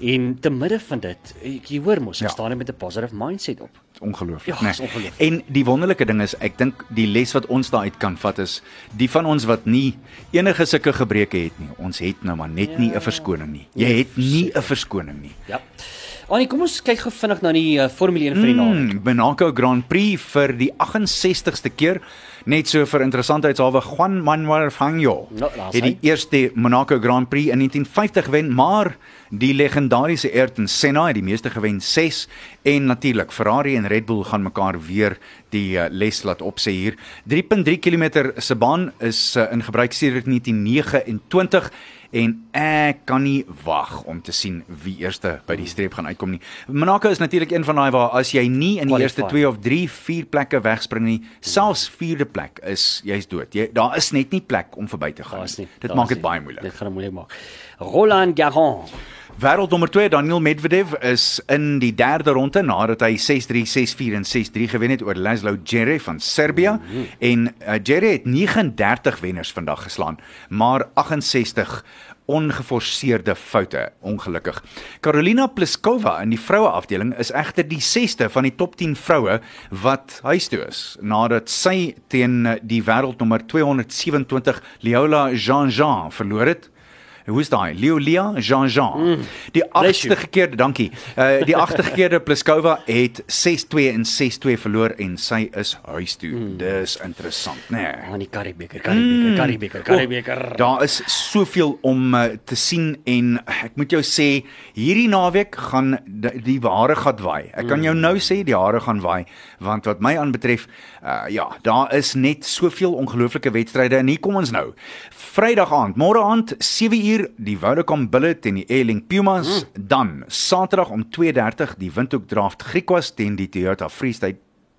En 0.00 0.38
te 0.40 0.50
midde 0.50 0.78
van 0.80 1.00
dit, 1.00 1.34
ek, 1.42 1.64
jy 1.66 1.80
hoor 1.82 2.00
mos, 2.00 2.18
Ja. 2.18 2.28
staan 2.28 2.48
net 2.50 2.58
met 2.58 2.68
'n 2.70 2.74
positive 2.76 3.14
mindset 3.14 3.60
op. 3.60 3.70
ongelooflik, 4.00 4.54
Ja, 4.54 4.62
né? 4.62 4.70
is 4.70 4.80
ongelooflik. 4.80 5.18
En 5.18 5.42
die 5.46 5.64
wonderlike 5.64 6.04
ding 6.06 6.22
is, 6.22 6.34
ek 6.38 6.56
dink 6.58 6.84
die 6.88 7.06
les 7.06 7.32
wat 7.32 7.46
ons 7.46 7.70
daaruit 7.70 7.96
kan 7.98 8.16
vat 8.16 8.38
is, 8.38 8.62
die 8.96 9.10
van 9.10 9.26
ons 9.26 9.44
wat 9.44 9.66
nie 9.66 9.96
enige 10.30 10.64
sulke 10.66 10.92
gebreke 10.92 11.36
het 11.36 11.58
nie, 11.58 11.68
ons 11.78 11.98
het 11.98 12.22
nou 12.22 12.36
maar 12.36 12.48
net 12.48 12.78
nie 12.78 12.92
'n 12.94 13.00
verskoning 13.00 13.50
nie. 13.52 13.66
Jy 13.74 13.98
het 13.98 14.16
nie 14.16 14.52
'n 14.54 14.62
verskoning 14.62 15.20
nie. 15.20 15.34
Ja. 15.48 15.60
Annie, 16.28 16.44
kom 16.44 16.60
ons 16.60 16.74
kyk 16.84 16.98
gou 17.06 17.10
vinnig 17.14 17.38
na 17.40 17.50
die 17.56 17.78
uh, 17.80 17.86
Formule 17.88 18.26
1 18.28 18.34
van 18.36 18.44
die 18.44 18.56
naweek. 18.56 18.90
Mm, 18.98 19.04
Monaco 19.06 19.46
Grand 19.56 19.86
Prix 19.88 20.20
vir 20.34 20.52
die 20.58 20.68
68ste 20.76 21.70
keer. 21.72 22.02
Net 22.48 22.68
so 22.68 22.84
vir 22.88 23.04
interessantheidshalwe 23.06 23.80
Juan 23.86 24.18
Manuel 24.24 24.68
Fangio 24.72 25.26
daar's 25.36 25.74
het 25.74 25.84
die 25.84 25.96
eerste 26.04 26.42
Monaco 26.54 26.96
Grand 27.00 27.28
Prix 27.32 27.48
in 27.52 27.64
1950 27.64 28.28
gewen, 28.28 28.52
maar 28.56 28.94
die 29.28 29.54
legendariese 29.56 30.28
Ayrton 30.32 30.68
Senna 30.68 31.06
het 31.08 31.18
die 31.18 31.24
meeste 31.24 31.50
gewen 31.52 31.80
6 31.80 32.26
en 32.68 32.88
natuurlik 32.92 33.32
Ferrari 33.32 33.76
en 33.76 33.88
Red 33.88 34.06
Bull 34.08 34.24
gaan 34.28 34.44
mekaar 34.44 34.76
weer 34.84 35.16
die 35.52 35.76
uh, 35.76 35.88
les 35.88 36.22
laat 36.28 36.44
opsê 36.44 36.76
hier. 36.76 36.96
3.3 37.28 37.80
km 37.80 38.34
se 38.36 38.56
baan 38.56 38.90
is 39.00 39.32
uh, 39.36 39.48
in 39.52 39.64
gebruik 39.64 39.96
sedert 39.96 40.28
1929 40.28 41.72
en 42.10 42.34
ek 42.56 43.02
kan 43.08 43.22
nie 43.22 43.42
wag 43.64 44.02
om 44.08 44.22
te 44.24 44.32
sien 44.32 44.62
wie 44.84 44.96
eerste 45.02 45.38
by 45.48 45.58
die 45.60 45.68
streep 45.68 45.98
gaan 45.98 46.08
uitkom 46.08 46.32
nie. 46.36 46.40
Monaco 46.68 47.10
is 47.12 47.20
natuurlik 47.20 47.52
een 47.52 47.66
van 47.68 47.80
daai 47.80 47.90
waar 47.94 48.16
as 48.20 48.32
jy 48.32 48.46
nie 48.48 48.78
in 48.80 48.88
die 48.88 49.00
eerste 49.02 49.26
Qualify. 49.26 49.44
2 49.44 49.48
of 49.48 49.60
3, 49.64 49.82
4 49.98 50.30
plekke 50.32 50.62
wegspring 50.64 51.04
nie, 51.04 51.18
selfs 51.40 51.88
vierde 51.98 52.24
plek 52.24 52.62
is 52.64 53.02
jy's 53.04 53.28
dood. 53.28 53.52
Jy 53.54 53.68
daar 53.76 53.96
is 53.96 54.10
net 54.16 54.32
nie 54.32 54.40
plek 54.40 54.76
om 54.80 54.88
verby 54.88 55.12
te 55.12 55.26
gaan. 55.26 55.46
Nie. 55.58 55.68
Dit 55.80 55.94
maak 55.94 56.08
dit 56.08 56.22
baie 56.24 56.40
moeilik. 56.40 56.64
Dit 56.64 56.76
gaan 56.80 56.92
moeilik 56.92 57.12
maak. 57.12 57.34
Roland 57.78 58.36
Garros. 58.38 58.92
Wêreldnommer 59.38 59.86
2 59.86 60.08
Daniel 60.10 60.40
Medvedev 60.42 60.96
is 61.06 61.38
in 61.46 61.76
die 61.78 61.92
derde 61.94 62.32
ronde 62.34 62.58
nadat 62.66 63.04
hy 63.06 63.12
6-3, 63.22 63.60
6-4 63.70 64.16
en 64.18 64.24
6-3 64.26 64.64
gewen 64.72 64.90
het 64.90 65.02
oor 65.06 65.14
Laszlo 65.14 65.52
Djere 65.62 66.00
van 66.02 66.16
Servië 66.18 66.72
mm 66.72 66.80
-hmm. 66.88 67.04
en 67.18 67.44
uh, 67.46 67.76
Djere 67.78 68.06
het 68.16 68.24
39 68.26 69.20
wenners 69.20 69.52
vandag 69.52 69.82
geslaan, 69.82 70.18
maar 70.48 70.88
68 70.94 71.84
ongeforseerde 72.24 73.36
foute, 73.36 73.92
ongelukkig. 74.00 74.64
Carolina 75.00 75.46
Pliskova 75.46 76.20
in 76.20 76.34
die 76.34 76.40
vroue 76.40 76.68
afdeling 76.68 77.14
is 77.18 77.30
egter 77.30 77.68
die 77.68 77.80
6ste 77.80 78.26
van 78.30 78.42
die 78.42 78.54
top 78.54 78.74
10 78.76 78.96
vroue 78.96 79.38
wat 79.70 80.18
huis 80.22 80.48
toe 80.48 80.64
is 80.66 80.96
nadat 81.00 81.48
sy 81.50 81.94
teen 82.08 82.46
eh, 82.46 82.58
die 82.62 82.82
wêreldnommer 82.82 83.46
227 83.46 84.62
Leola 84.80 85.30
Jean-Jean 85.30 86.10
verloor 86.12 86.46
het. 86.46 86.70
Hoe 87.28 87.40
is 87.40 87.50
daai? 87.52 87.74
Leolia 87.76 88.32
Jean-Jean. 88.40 89.00
Mm, 89.04 89.24
die 89.52 89.64
agste 89.76 90.16
gekeerde, 90.16 90.56
dankie. 90.56 90.88
Uh 91.16 91.44
die 91.44 91.56
agste 91.56 91.82
gekeerde 91.82 92.20
Pliskova 92.20 92.78
het 92.86 93.20
6-2 93.26 93.88
en 93.92 94.06
6-2 94.08 94.56
verloor 94.62 94.94
en 94.98 95.16
sy 95.20 95.48
is 95.52 95.74
huis 95.84 96.16
toe. 96.16 96.32
Mm. 96.32 96.56
Dis 96.62 96.96
interessant, 97.04 97.60
né? 97.68 97.82
Nee. 97.82 98.12
Aan 98.12 98.22
die 98.24 98.30
Karibeker, 98.32 98.80
Karibeker, 98.80 99.36
Karibeker, 99.36 99.82
Karibeker. 99.82 100.44
Oh, 100.50 100.56
daar 100.56 100.82
is 100.86 101.02
soveel 101.06 101.76
om 101.86 102.14
uh, 102.14 102.24
te 102.48 102.56
sien 102.56 102.94
en 103.04 103.36
ek 103.44 103.76
moet 103.76 103.92
jou 103.92 104.02
sê 104.04 104.28
hierdie 104.76 105.08
naweek 105.12 105.56
gaan 105.68 105.98
die, 106.06 106.32
die 106.46 106.58
hare 106.64 106.96
gaan 106.96 107.20
waai. 107.22 107.50
Ek 107.52 107.68
kan 107.68 107.84
jou 107.84 107.94
nou 107.96 108.16
sê 108.22 108.40
die 108.46 108.56
hare 108.56 108.80
gaan 108.84 109.04
waai 109.04 109.28
want 109.64 109.88
wat 109.90 110.00
my 110.04 110.14
aanbetref 110.16 110.68
uh, 111.02 111.26
ja, 111.32 111.48
daar 111.66 111.92
is 111.94 112.14
net 112.14 112.46
soveel 112.46 112.94
ongelooflike 112.94 113.50
wedstryde 113.50 113.96
en 114.00 114.10
hier 114.10 114.20
kom 114.22 114.38
ons 114.40 114.52
nou. 114.54 114.70
Vrydag 115.34 115.72
aand, 115.74 115.98
môre 116.00 116.22
aand 116.24 116.54
7uur 117.18 117.30
die 117.36 117.56
Vodacom 117.56 118.10
Bulle 118.10 118.40
teen 118.40 118.54
die 118.54 118.66
Airlink 118.70 119.08
Pumas, 119.08 119.48
mm. 119.48 119.88
dan 119.88 120.24
Saterdag 120.28 120.90
om 120.90 121.10
2:30 121.10 121.76
die 121.78 121.94
Windhoek 121.94 122.28
Draft 122.28 122.64
Griquas 122.64 123.14
teen 123.14 123.36
die 123.36 123.50
Toyota 123.50 123.88
Freestyle 123.88 124.36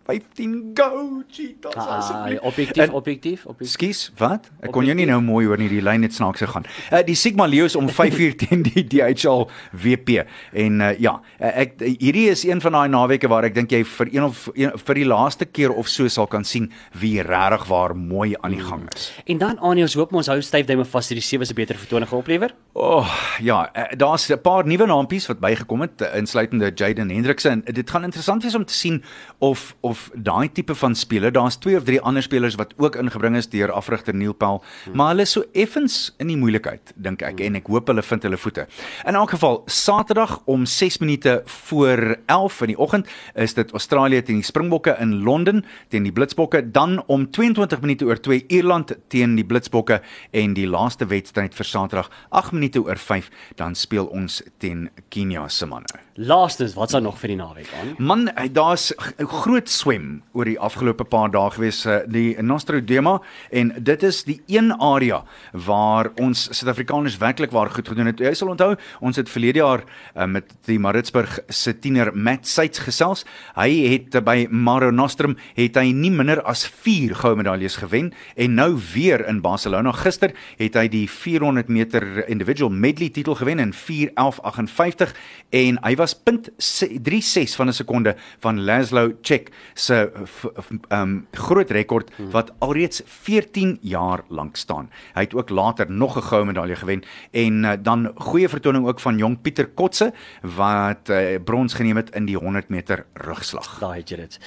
15 0.09 0.71
go 0.73 1.21
cheetahs 1.29 1.75
Ah, 1.77 1.97
asseblief. 1.99 2.39
objektief, 2.41 2.83
En- 2.83 2.91
objektief, 2.97 3.45
objektief. 3.45 3.71
Skus, 3.73 4.11
wat? 4.17 4.49
Ek 4.65 4.71
kon 4.73 4.85
jou 4.87 4.95
nie 4.97 5.05
nou 5.05 5.19
mooi 5.21 5.45
hoor 5.45 5.57
nie, 5.61 5.69
die 5.69 5.81
lyn 5.85 6.01
het 6.07 6.13
snaaks 6.17 6.41
gegaan. 6.41 6.65
Uh 6.91 7.03
die 7.05 7.15
Sigma 7.15 7.45
Leos 7.47 7.75
om 7.77 7.87
5uur 7.89 8.33
teen 8.41 8.63
die 8.65 8.83
DHL 8.89 9.45
WP. 9.83 10.23
En 10.53 10.81
uh 10.81 10.91
ja, 10.99 11.13
uh, 11.39 11.51
ek 11.65 11.75
hierdie 11.99 12.29
is 12.31 12.43
een 12.47 12.61
van 12.61 12.71
daai 12.79 12.89
naweke 12.89 13.29
waar 13.29 13.45
ek 13.45 13.53
dink 13.59 13.71
jy 13.71 13.83
vir 13.85 14.09
een 14.13 14.23
of 14.25 14.47
een, 14.55 14.71
vir 14.85 14.95
die 14.95 15.05
laaste 15.05 15.45
keer 15.45 15.71
of 15.73 15.87
so 15.87 16.07
sal 16.07 16.27
kan 16.27 16.43
sien 16.43 16.71
wie 16.99 17.21
regtig 17.21 17.67
waar 17.69 17.95
mooi 17.95 18.33
aan 18.41 18.51
die 18.57 18.63
gang 18.65 18.87
is. 18.95 19.11
En 19.25 19.37
dan 19.37 19.59
aan 19.59 19.77
ons 19.85 19.93
hoop 19.93 20.13
ons 20.13 20.27
hou 20.27 20.39
styf 20.41 20.65
duime 20.65 20.85
vas 20.85 21.07
dat 21.11 21.17
die 21.21 21.25
sewe 21.25 21.45
se 21.45 21.53
beter 21.53 21.77
vertoning 21.77 22.09
oplewer. 22.11 22.53
O, 22.73 22.99
oh, 23.03 23.13
ja, 23.43 23.69
uh, 23.75 23.83
daar's 23.97 24.29
'n 24.31 24.41
paar 24.41 24.65
nuwe 24.65 24.85
naampies 24.85 25.27
wat 25.27 25.39
bygekom 25.39 25.81
het, 25.81 26.01
insluitende 26.15 26.71
Jaden 26.75 27.09
Hendrikse 27.09 27.49
en 27.49 27.61
dit 27.65 27.89
gaan 27.89 28.03
interessant 28.03 28.43
wees 28.43 28.55
om 28.55 28.65
te 28.65 28.73
sien 28.73 29.03
of 29.39 29.75
of 29.81 29.98
daai 30.13 30.49
tipe 30.53 30.75
van 30.75 30.95
speler, 30.95 31.31
daar's 31.35 31.57
twee 31.61 31.77
of 31.77 31.85
drie 31.87 31.99
ander 32.01 32.23
spelers 32.23 32.57
wat 32.59 32.73
ook 32.77 32.95
ingebring 32.99 33.37
is 33.39 33.49
deur 33.49 33.71
afrigter 33.71 34.15
Neil 34.15 34.33
Pel, 34.33 34.61
hmm. 34.83 34.95
maar 34.95 35.13
hulle 35.13 35.25
is 35.27 35.33
so 35.37 35.45
effens 35.53 36.15
in 36.19 36.31
die 36.31 36.37
moeilikheid, 36.39 36.93
dink 36.95 37.23
ek, 37.25 37.41
en 37.45 37.59
ek 37.59 37.69
hoop 37.71 37.91
hulle 37.91 38.03
vind 38.05 38.27
hulle 38.27 38.39
voete. 38.39 38.67
In 39.07 39.19
elk 39.19 39.35
geval, 39.35 39.61
Saterdag 39.65 40.39
om 40.49 40.65
6 40.65 40.99
minute 41.03 41.39
voor 41.69 42.17
11 42.25 42.61
in 42.67 42.73
die 42.73 42.79
oggend 42.79 43.09
is 43.35 43.55
dit 43.57 43.71
Australië 43.71 44.21
teen 44.25 44.41
die 44.41 44.47
Springbokke 44.47 44.95
in 44.99 45.19
Londen 45.23 45.63
teen 45.89 46.07
die 46.07 46.13
Blitsbokke, 46.15 46.63
dan 46.71 46.99
om 47.07 47.29
22 47.31 47.81
minute 47.81 48.05
oor 48.05 48.19
2 48.19 48.45
Ierland 48.47 48.95
teen 49.07 49.35
die 49.39 49.45
Blitsbokke 49.45 50.01
en 50.31 50.55
die 50.57 50.67
laaste 50.67 51.07
wedstryd 51.09 51.55
vir 51.57 51.67
Saterdag 51.67 52.11
8 52.29 52.55
minute 52.57 52.81
oor 52.83 52.99
5 52.99 53.29
dan 53.55 53.75
speel 53.75 54.07
ons 54.13 54.41
teen 54.61 54.87
Kenia 55.09 55.47
se 55.49 55.67
manne. 55.69 55.89
Laastens, 56.19 56.73
wat's 56.75 56.95
daar 56.95 57.03
nog 57.03 57.19
vir 57.21 57.33
die 57.33 57.39
naweek 57.39 57.69
aan? 57.79 57.93
Man, 57.97 58.27
eh, 58.27 58.49
daar's 58.51 58.91
groot 59.17 59.69
swem 59.89 60.19
oor 60.37 60.45
die 60.45 60.59
afgelope 60.61 61.05
paar 61.09 61.31
dae 61.33 61.49
gewees, 61.55 61.81
eh, 61.85 62.03
die 62.05 62.35
Nostrodema 62.41 63.19
en 63.51 63.71
dit 63.77 64.03
is 64.03 64.23
die 64.23 64.39
een 64.47 64.71
area 64.71 65.23
waar 65.53 66.11
ons 66.21 66.49
Suid-Afrikaners 66.53 67.17
werklik 67.17 67.51
waar 67.51 67.69
goed 67.69 67.87
gedoen 67.87 68.05
het. 68.05 68.19
Jy 68.19 68.33
sal 68.37 68.51
onthou, 68.53 68.75
ons 69.01 69.17
het 69.17 69.29
verlede 69.29 69.59
jaar 69.59 69.83
uh, 70.15 70.25
met 70.25 70.45
die 70.67 70.77
Maritzburg 70.79 71.39
se 71.49 71.73
tiener 71.73 72.11
Matt 72.13 72.47
Seitz 72.47 72.79
gesels. 72.79 73.25
Hy 73.55 73.69
het 73.95 74.15
uh, 74.15 74.21
by 74.21 74.47
Mare 74.51 74.91
Nostrum 74.91 75.37
het 75.55 75.75
hy 75.79 75.91
nie 75.91 76.11
minder 76.11 76.41
as 76.45 76.65
4 76.67 77.15
goue 77.23 77.39
medaljes 77.39 77.79
gewen 77.81 78.11
en 78.35 78.55
nou 78.55 78.77
weer 78.93 79.25
in 79.27 79.41
Barcelona 79.41 79.91
gister 79.91 80.35
het 80.59 80.77
hy 80.77 80.87
die 80.87 81.05
400 81.09 81.69
meter 81.69 82.27
individual 82.29 82.69
medley 82.69 83.09
titel 83.09 83.35
gewen 83.39 83.59
in 83.59 83.73
4:11:58 83.73 85.15
en 85.49 85.81
hy 85.81 85.95
was 85.97 86.15
0.36 86.29 87.57
van 87.57 87.67
'n 87.67 87.73
sekonde 87.73 88.15
van 88.39 88.63
Laszlo 88.63 89.11
Czech 89.21 89.49
se 89.79 89.97
um 90.93 91.13
groot 91.33 91.71
rekord 91.71 92.11
wat 92.33 92.51
alreeds 92.59 93.01
14 93.05 93.77
jaar 93.81 94.23
lank 94.29 94.57
staan. 94.59 94.89
Hy 95.15 95.21
het 95.27 95.35
ook 95.35 95.49
later 95.49 95.91
nog 95.91 96.17
'n 96.17 96.21
goue 96.21 96.45
medalje 96.45 96.75
gewen 96.75 97.03
en 97.31 97.63
uh, 97.63 97.71
dan 97.79 98.11
goeie 98.15 98.49
vertoning 98.49 98.87
ook 98.87 98.99
van 98.99 99.17
jong 99.17 99.41
Pieter 99.41 99.67
Kotse 99.67 100.13
wat 100.41 101.09
uh, 101.09 101.37
brons 101.43 101.73
geneem 101.73 101.95
het 101.95 102.09
in 102.15 102.25
die 102.25 102.37
100 102.37 102.69
meter 102.69 103.05
rugslag. 103.13 103.79
Daar 103.79 103.95
het 103.95 104.09
jy 104.09 104.15
dit. 104.17 104.39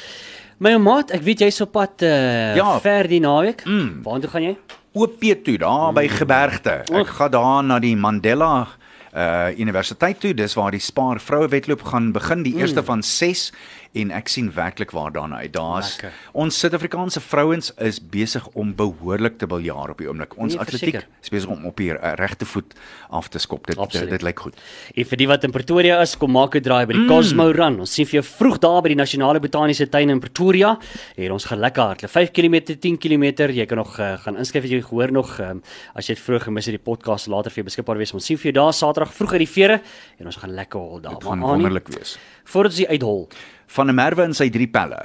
My 0.58 0.76
maat, 0.76 1.10
ek 1.10 1.22
weet 1.22 1.40
jy's 1.40 1.60
op 1.60 1.72
pad 1.72 2.02
uh, 2.02 2.54
Ja. 2.56 2.78
ver 2.80 3.08
die 3.08 3.20
naweek. 3.20 3.64
Mm. 3.64 4.02
Waartoe 4.02 4.30
gaan 4.30 4.42
jy? 4.42 4.56
OP 4.92 5.20
toe 5.44 5.58
daar 5.58 5.92
by 5.92 6.08
Gebergte. 6.08 6.82
Ek 6.92 7.06
gaan 7.16 7.30
daar 7.30 7.64
na 7.64 7.78
die 7.78 7.96
Mandela 7.96 8.68
uh 9.12 9.50
universiteit 9.58 10.20
toe. 10.20 10.34
Dis 10.34 10.54
waar 10.56 10.70
die 10.72 10.80
Spar 10.80 11.20
vroue 11.20 11.48
wedloop 11.48 11.82
gaan 11.84 12.12
begin, 12.12 12.42
die 12.42 12.54
eerste 12.56 12.82
van 12.84 13.02
6 13.02 13.52
en 13.92 14.10
ek 14.10 14.30
sien 14.32 14.48
werklik 14.54 14.90
waar 14.96 15.12
daarna 15.12 15.42
uit. 15.44 15.52
Daar's 15.52 15.98
ons 16.32 16.58
Suid-Afrikaanse 16.58 17.20
vrouens 17.20 17.72
is 17.76 17.98
besig 18.00 18.46
om 18.56 18.72
behoorlik 18.76 19.38
te 19.38 19.46
biljaar 19.46 19.92
op 19.92 19.98
die 20.00 20.08
oomblik. 20.08 20.36
Ons 20.38 20.52
Nee, 20.52 20.60
atletiek 20.60 20.94
verseker. 20.96 21.08
is 21.22 21.32
besig 21.32 21.50
om 21.50 21.66
op 21.68 21.78
hier 21.78 21.98
uh, 22.00 22.12
regte 22.16 22.44
voet 22.48 22.74
af 23.10 23.28
te 23.28 23.38
skop. 23.38 23.66
Dit 23.66 23.76
dit, 23.76 23.84
Absoluut. 23.84 24.10
dit 24.10 24.22
lyk 24.22 24.40
goed. 24.40 24.56
En 24.94 25.04
vir 25.04 25.20
die 25.20 25.28
wat 25.28 25.44
in 25.44 25.52
Pretoria 25.52 26.00
is, 26.00 26.16
kom 26.16 26.32
maak 26.32 26.56
'n 26.56 26.62
draai 26.62 26.86
by 26.86 26.92
die 26.92 27.04
mm. 27.04 27.08
Cosmo 27.08 27.50
Run. 27.52 27.80
Ons 27.80 27.92
sien 27.92 28.06
vir 28.06 28.20
jou 28.20 28.24
vroeg 28.24 28.58
daar 28.58 28.82
by 28.82 28.88
die 28.88 28.96
Nasionale 28.96 29.40
Botaniese 29.40 29.88
Tuin 29.88 30.10
in 30.10 30.20
Pretoria. 30.20 30.78
Hier 31.16 31.32
ons 31.32 31.44
gaan 31.44 31.58
lekker 31.58 31.82
hardloop. 31.82 32.10
5 32.10 32.30
km, 32.32 32.76
10 32.80 32.98
km. 32.98 33.52
Jy 33.52 33.66
kan 33.66 33.78
nog 33.78 33.98
uh, 33.98 34.16
gaan 34.24 34.36
inskryf 34.36 34.64
as 34.64 34.70
jy 34.70 34.82
gehoor 34.82 35.12
nog 35.12 35.38
um, 35.40 35.62
as 35.94 36.06
jy 36.06 36.14
het 36.14 36.22
vroeg 36.22 36.42
gemis 36.48 36.66
het 36.66 36.76
die 36.78 36.84
podcast 36.90 37.26
later 37.26 37.50
vir 37.50 37.62
jou 37.62 37.68
beskikbaar 37.68 37.98
wees. 37.98 38.12
Ons 38.14 38.24
sien 38.24 38.36
vir 38.36 38.52
jou 38.52 38.64
daar 38.64 38.72
Saterdag 38.72 39.12
vroeg 39.12 39.32
uit 39.32 39.44
die 39.44 39.52
vere 39.52 39.80
en 40.18 40.26
ons 40.26 40.36
gaan 40.36 40.54
lekker 40.54 40.80
hol 40.80 41.00
daar. 41.00 41.18
Dit 41.18 41.24
gaan 41.28 41.40
wonderlik 41.40 41.88
wees. 41.88 42.18
Voordat 42.44 42.72
ons 42.72 42.80
die 42.80 42.88
uithol. 42.88 43.28
Van 43.72 43.88
der 43.88 43.96
Merwe 43.96 44.26
en 44.26 44.34
sy 44.36 44.50
drie 44.52 44.66
pelle. 44.68 44.98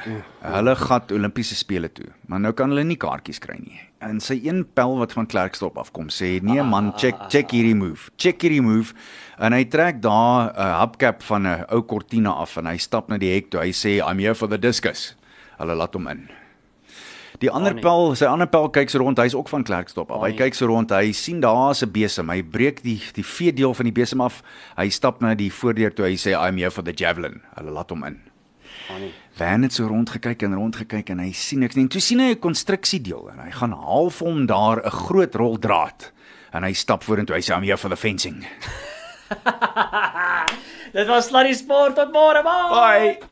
Hulle 0.44 0.74
gaan 0.76 1.12
Olimpiese 1.16 1.56
spele 1.56 1.88
toe, 1.88 2.10
maar 2.28 2.42
nou 2.44 2.52
kan 2.58 2.74
hulle 2.74 2.84
nie 2.84 2.98
kaartjies 3.00 3.40
kry 3.40 3.56
nie. 3.62 3.78
En 4.04 4.20
sy 4.20 4.36
een 4.44 4.66
pel 4.76 4.98
wat 5.00 5.14
van 5.16 5.30
Klerksdorp 5.30 5.78
afkom 5.80 6.10
sê: 6.12 6.42
"Nee 6.44 6.64
man, 6.68 6.92
check 7.00 7.16
check 7.32 7.56
hierdie 7.56 7.76
move. 7.76 8.12
Check 8.18 8.44
hierdie 8.44 8.62
move." 8.62 8.94
En 9.40 9.54
hy 9.54 9.64
trek 9.66 10.02
daar 10.02 10.52
'n 10.52 10.82
hubcap 10.82 11.24
van 11.24 11.48
'n 11.48 11.66
ou 11.72 11.82
Cortina 11.82 12.32
af 12.32 12.58
en 12.58 12.66
hy 12.66 12.78
stap 12.78 13.08
na 13.08 13.18
die 13.18 13.34
hek 13.34 13.50
toe. 13.52 13.62
Hy 13.62 13.72
sê: 13.72 14.04
"I'm 14.04 14.20
here 14.20 14.36
for 14.36 14.48
the 14.48 14.60
discus." 14.60 15.16
Hulle 15.58 15.76
laat 15.76 15.94
hom 15.94 16.08
in. 16.08 16.30
Die 17.40 17.52
ander 17.52 17.74
nee. 17.74 17.82
pel, 17.82 18.16
sy 18.16 18.26
ander 18.26 18.48
pel 18.48 18.70
kyk 18.70 18.90
so 18.90 19.00
rond, 19.00 19.18
hy's 19.18 19.36
ook 19.36 19.50
van 19.50 19.64
Klerksdorp. 19.64 20.12
af. 20.12 20.22
Hy 20.22 20.30
nee. 20.30 20.38
kyk 20.38 20.54
so 20.54 20.66
rond, 20.66 20.92
hy 20.92 21.12
sien 21.12 21.40
daar's 21.40 21.84
'n 21.84 21.92
besem. 21.92 22.30
Hy 22.30 22.44
breek 22.44 22.84
die 22.84 23.02
die 23.14 23.24
vee 23.24 23.54
deel 23.54 23.74
van 23.74 23.86
die 23.86 23.94
besem 23.94 24.22
af. 24.22 24.44
Hy 24.76 24.90
stap 24.90 25.22
na 25.22 25.36
die 25.36 25.52
voordeur 25.52 25.94
toe. 25.94 26.06
Hy 26.06 26.16
sê 26.16 26.34
I'm 26.36 26.58
here 26.58 26.72
for 26.72 26.84
the 26.84 26.94
javelin. 26.94 27.42
Hulle 27.56 27.72
laat 27.72 27.90
hom 27.90 28.04
in. 28.04 28.27
Annie. 28.90 29.14
Van 29.38 29.62
het 29.62 29.74
so 29.74 29.88
rond 29.88 30.10
gekyk 30.10 30.42
en 30.42 30.56
rond 30.56 30.76
gekyk 30.76 31.10
en 31.10 31.20
hy 31.20 31.32
sien 31.32 31.60
niks 31.60 31.76
nie. 31.76 31.84
En 31.84 31.90
toe 31.90 32.02
sien 32.02 32.20
hy 32.20 32.32
'n 32.34 32.40
konstruksiedeel 32.40 33.30
en 33.32 33.40
hy 33.40 33.52
gaan 33.52 33.72
half 33.72 34.20
hom 34.20 34.46
daar 34.46 34.86
'n 34.86 34.90
groot 34.90 35.36
rol 35.36 35.60
draad. 35.60 36.12
En 36.52 36.64
hy 36.64 36.74
stap 36.74 37.04
vorentoe. 37.04 37.36
Hy 37.36 37.42
sê 37.42 37.54
I'm 37.56 37.64
here 37.64 37.78
for 37.78 37.90
the 37.90 37.98
fencing. 37.98 38.48
Dit 40.94 41.08
was 41.08 41.28
Sluddy 41.28 41.54
Sport 41.54 41.96
tot 41.96 42.12
môre, 42.12 42.44
bye. 42.44 42.70
Bye. 42.72 43.28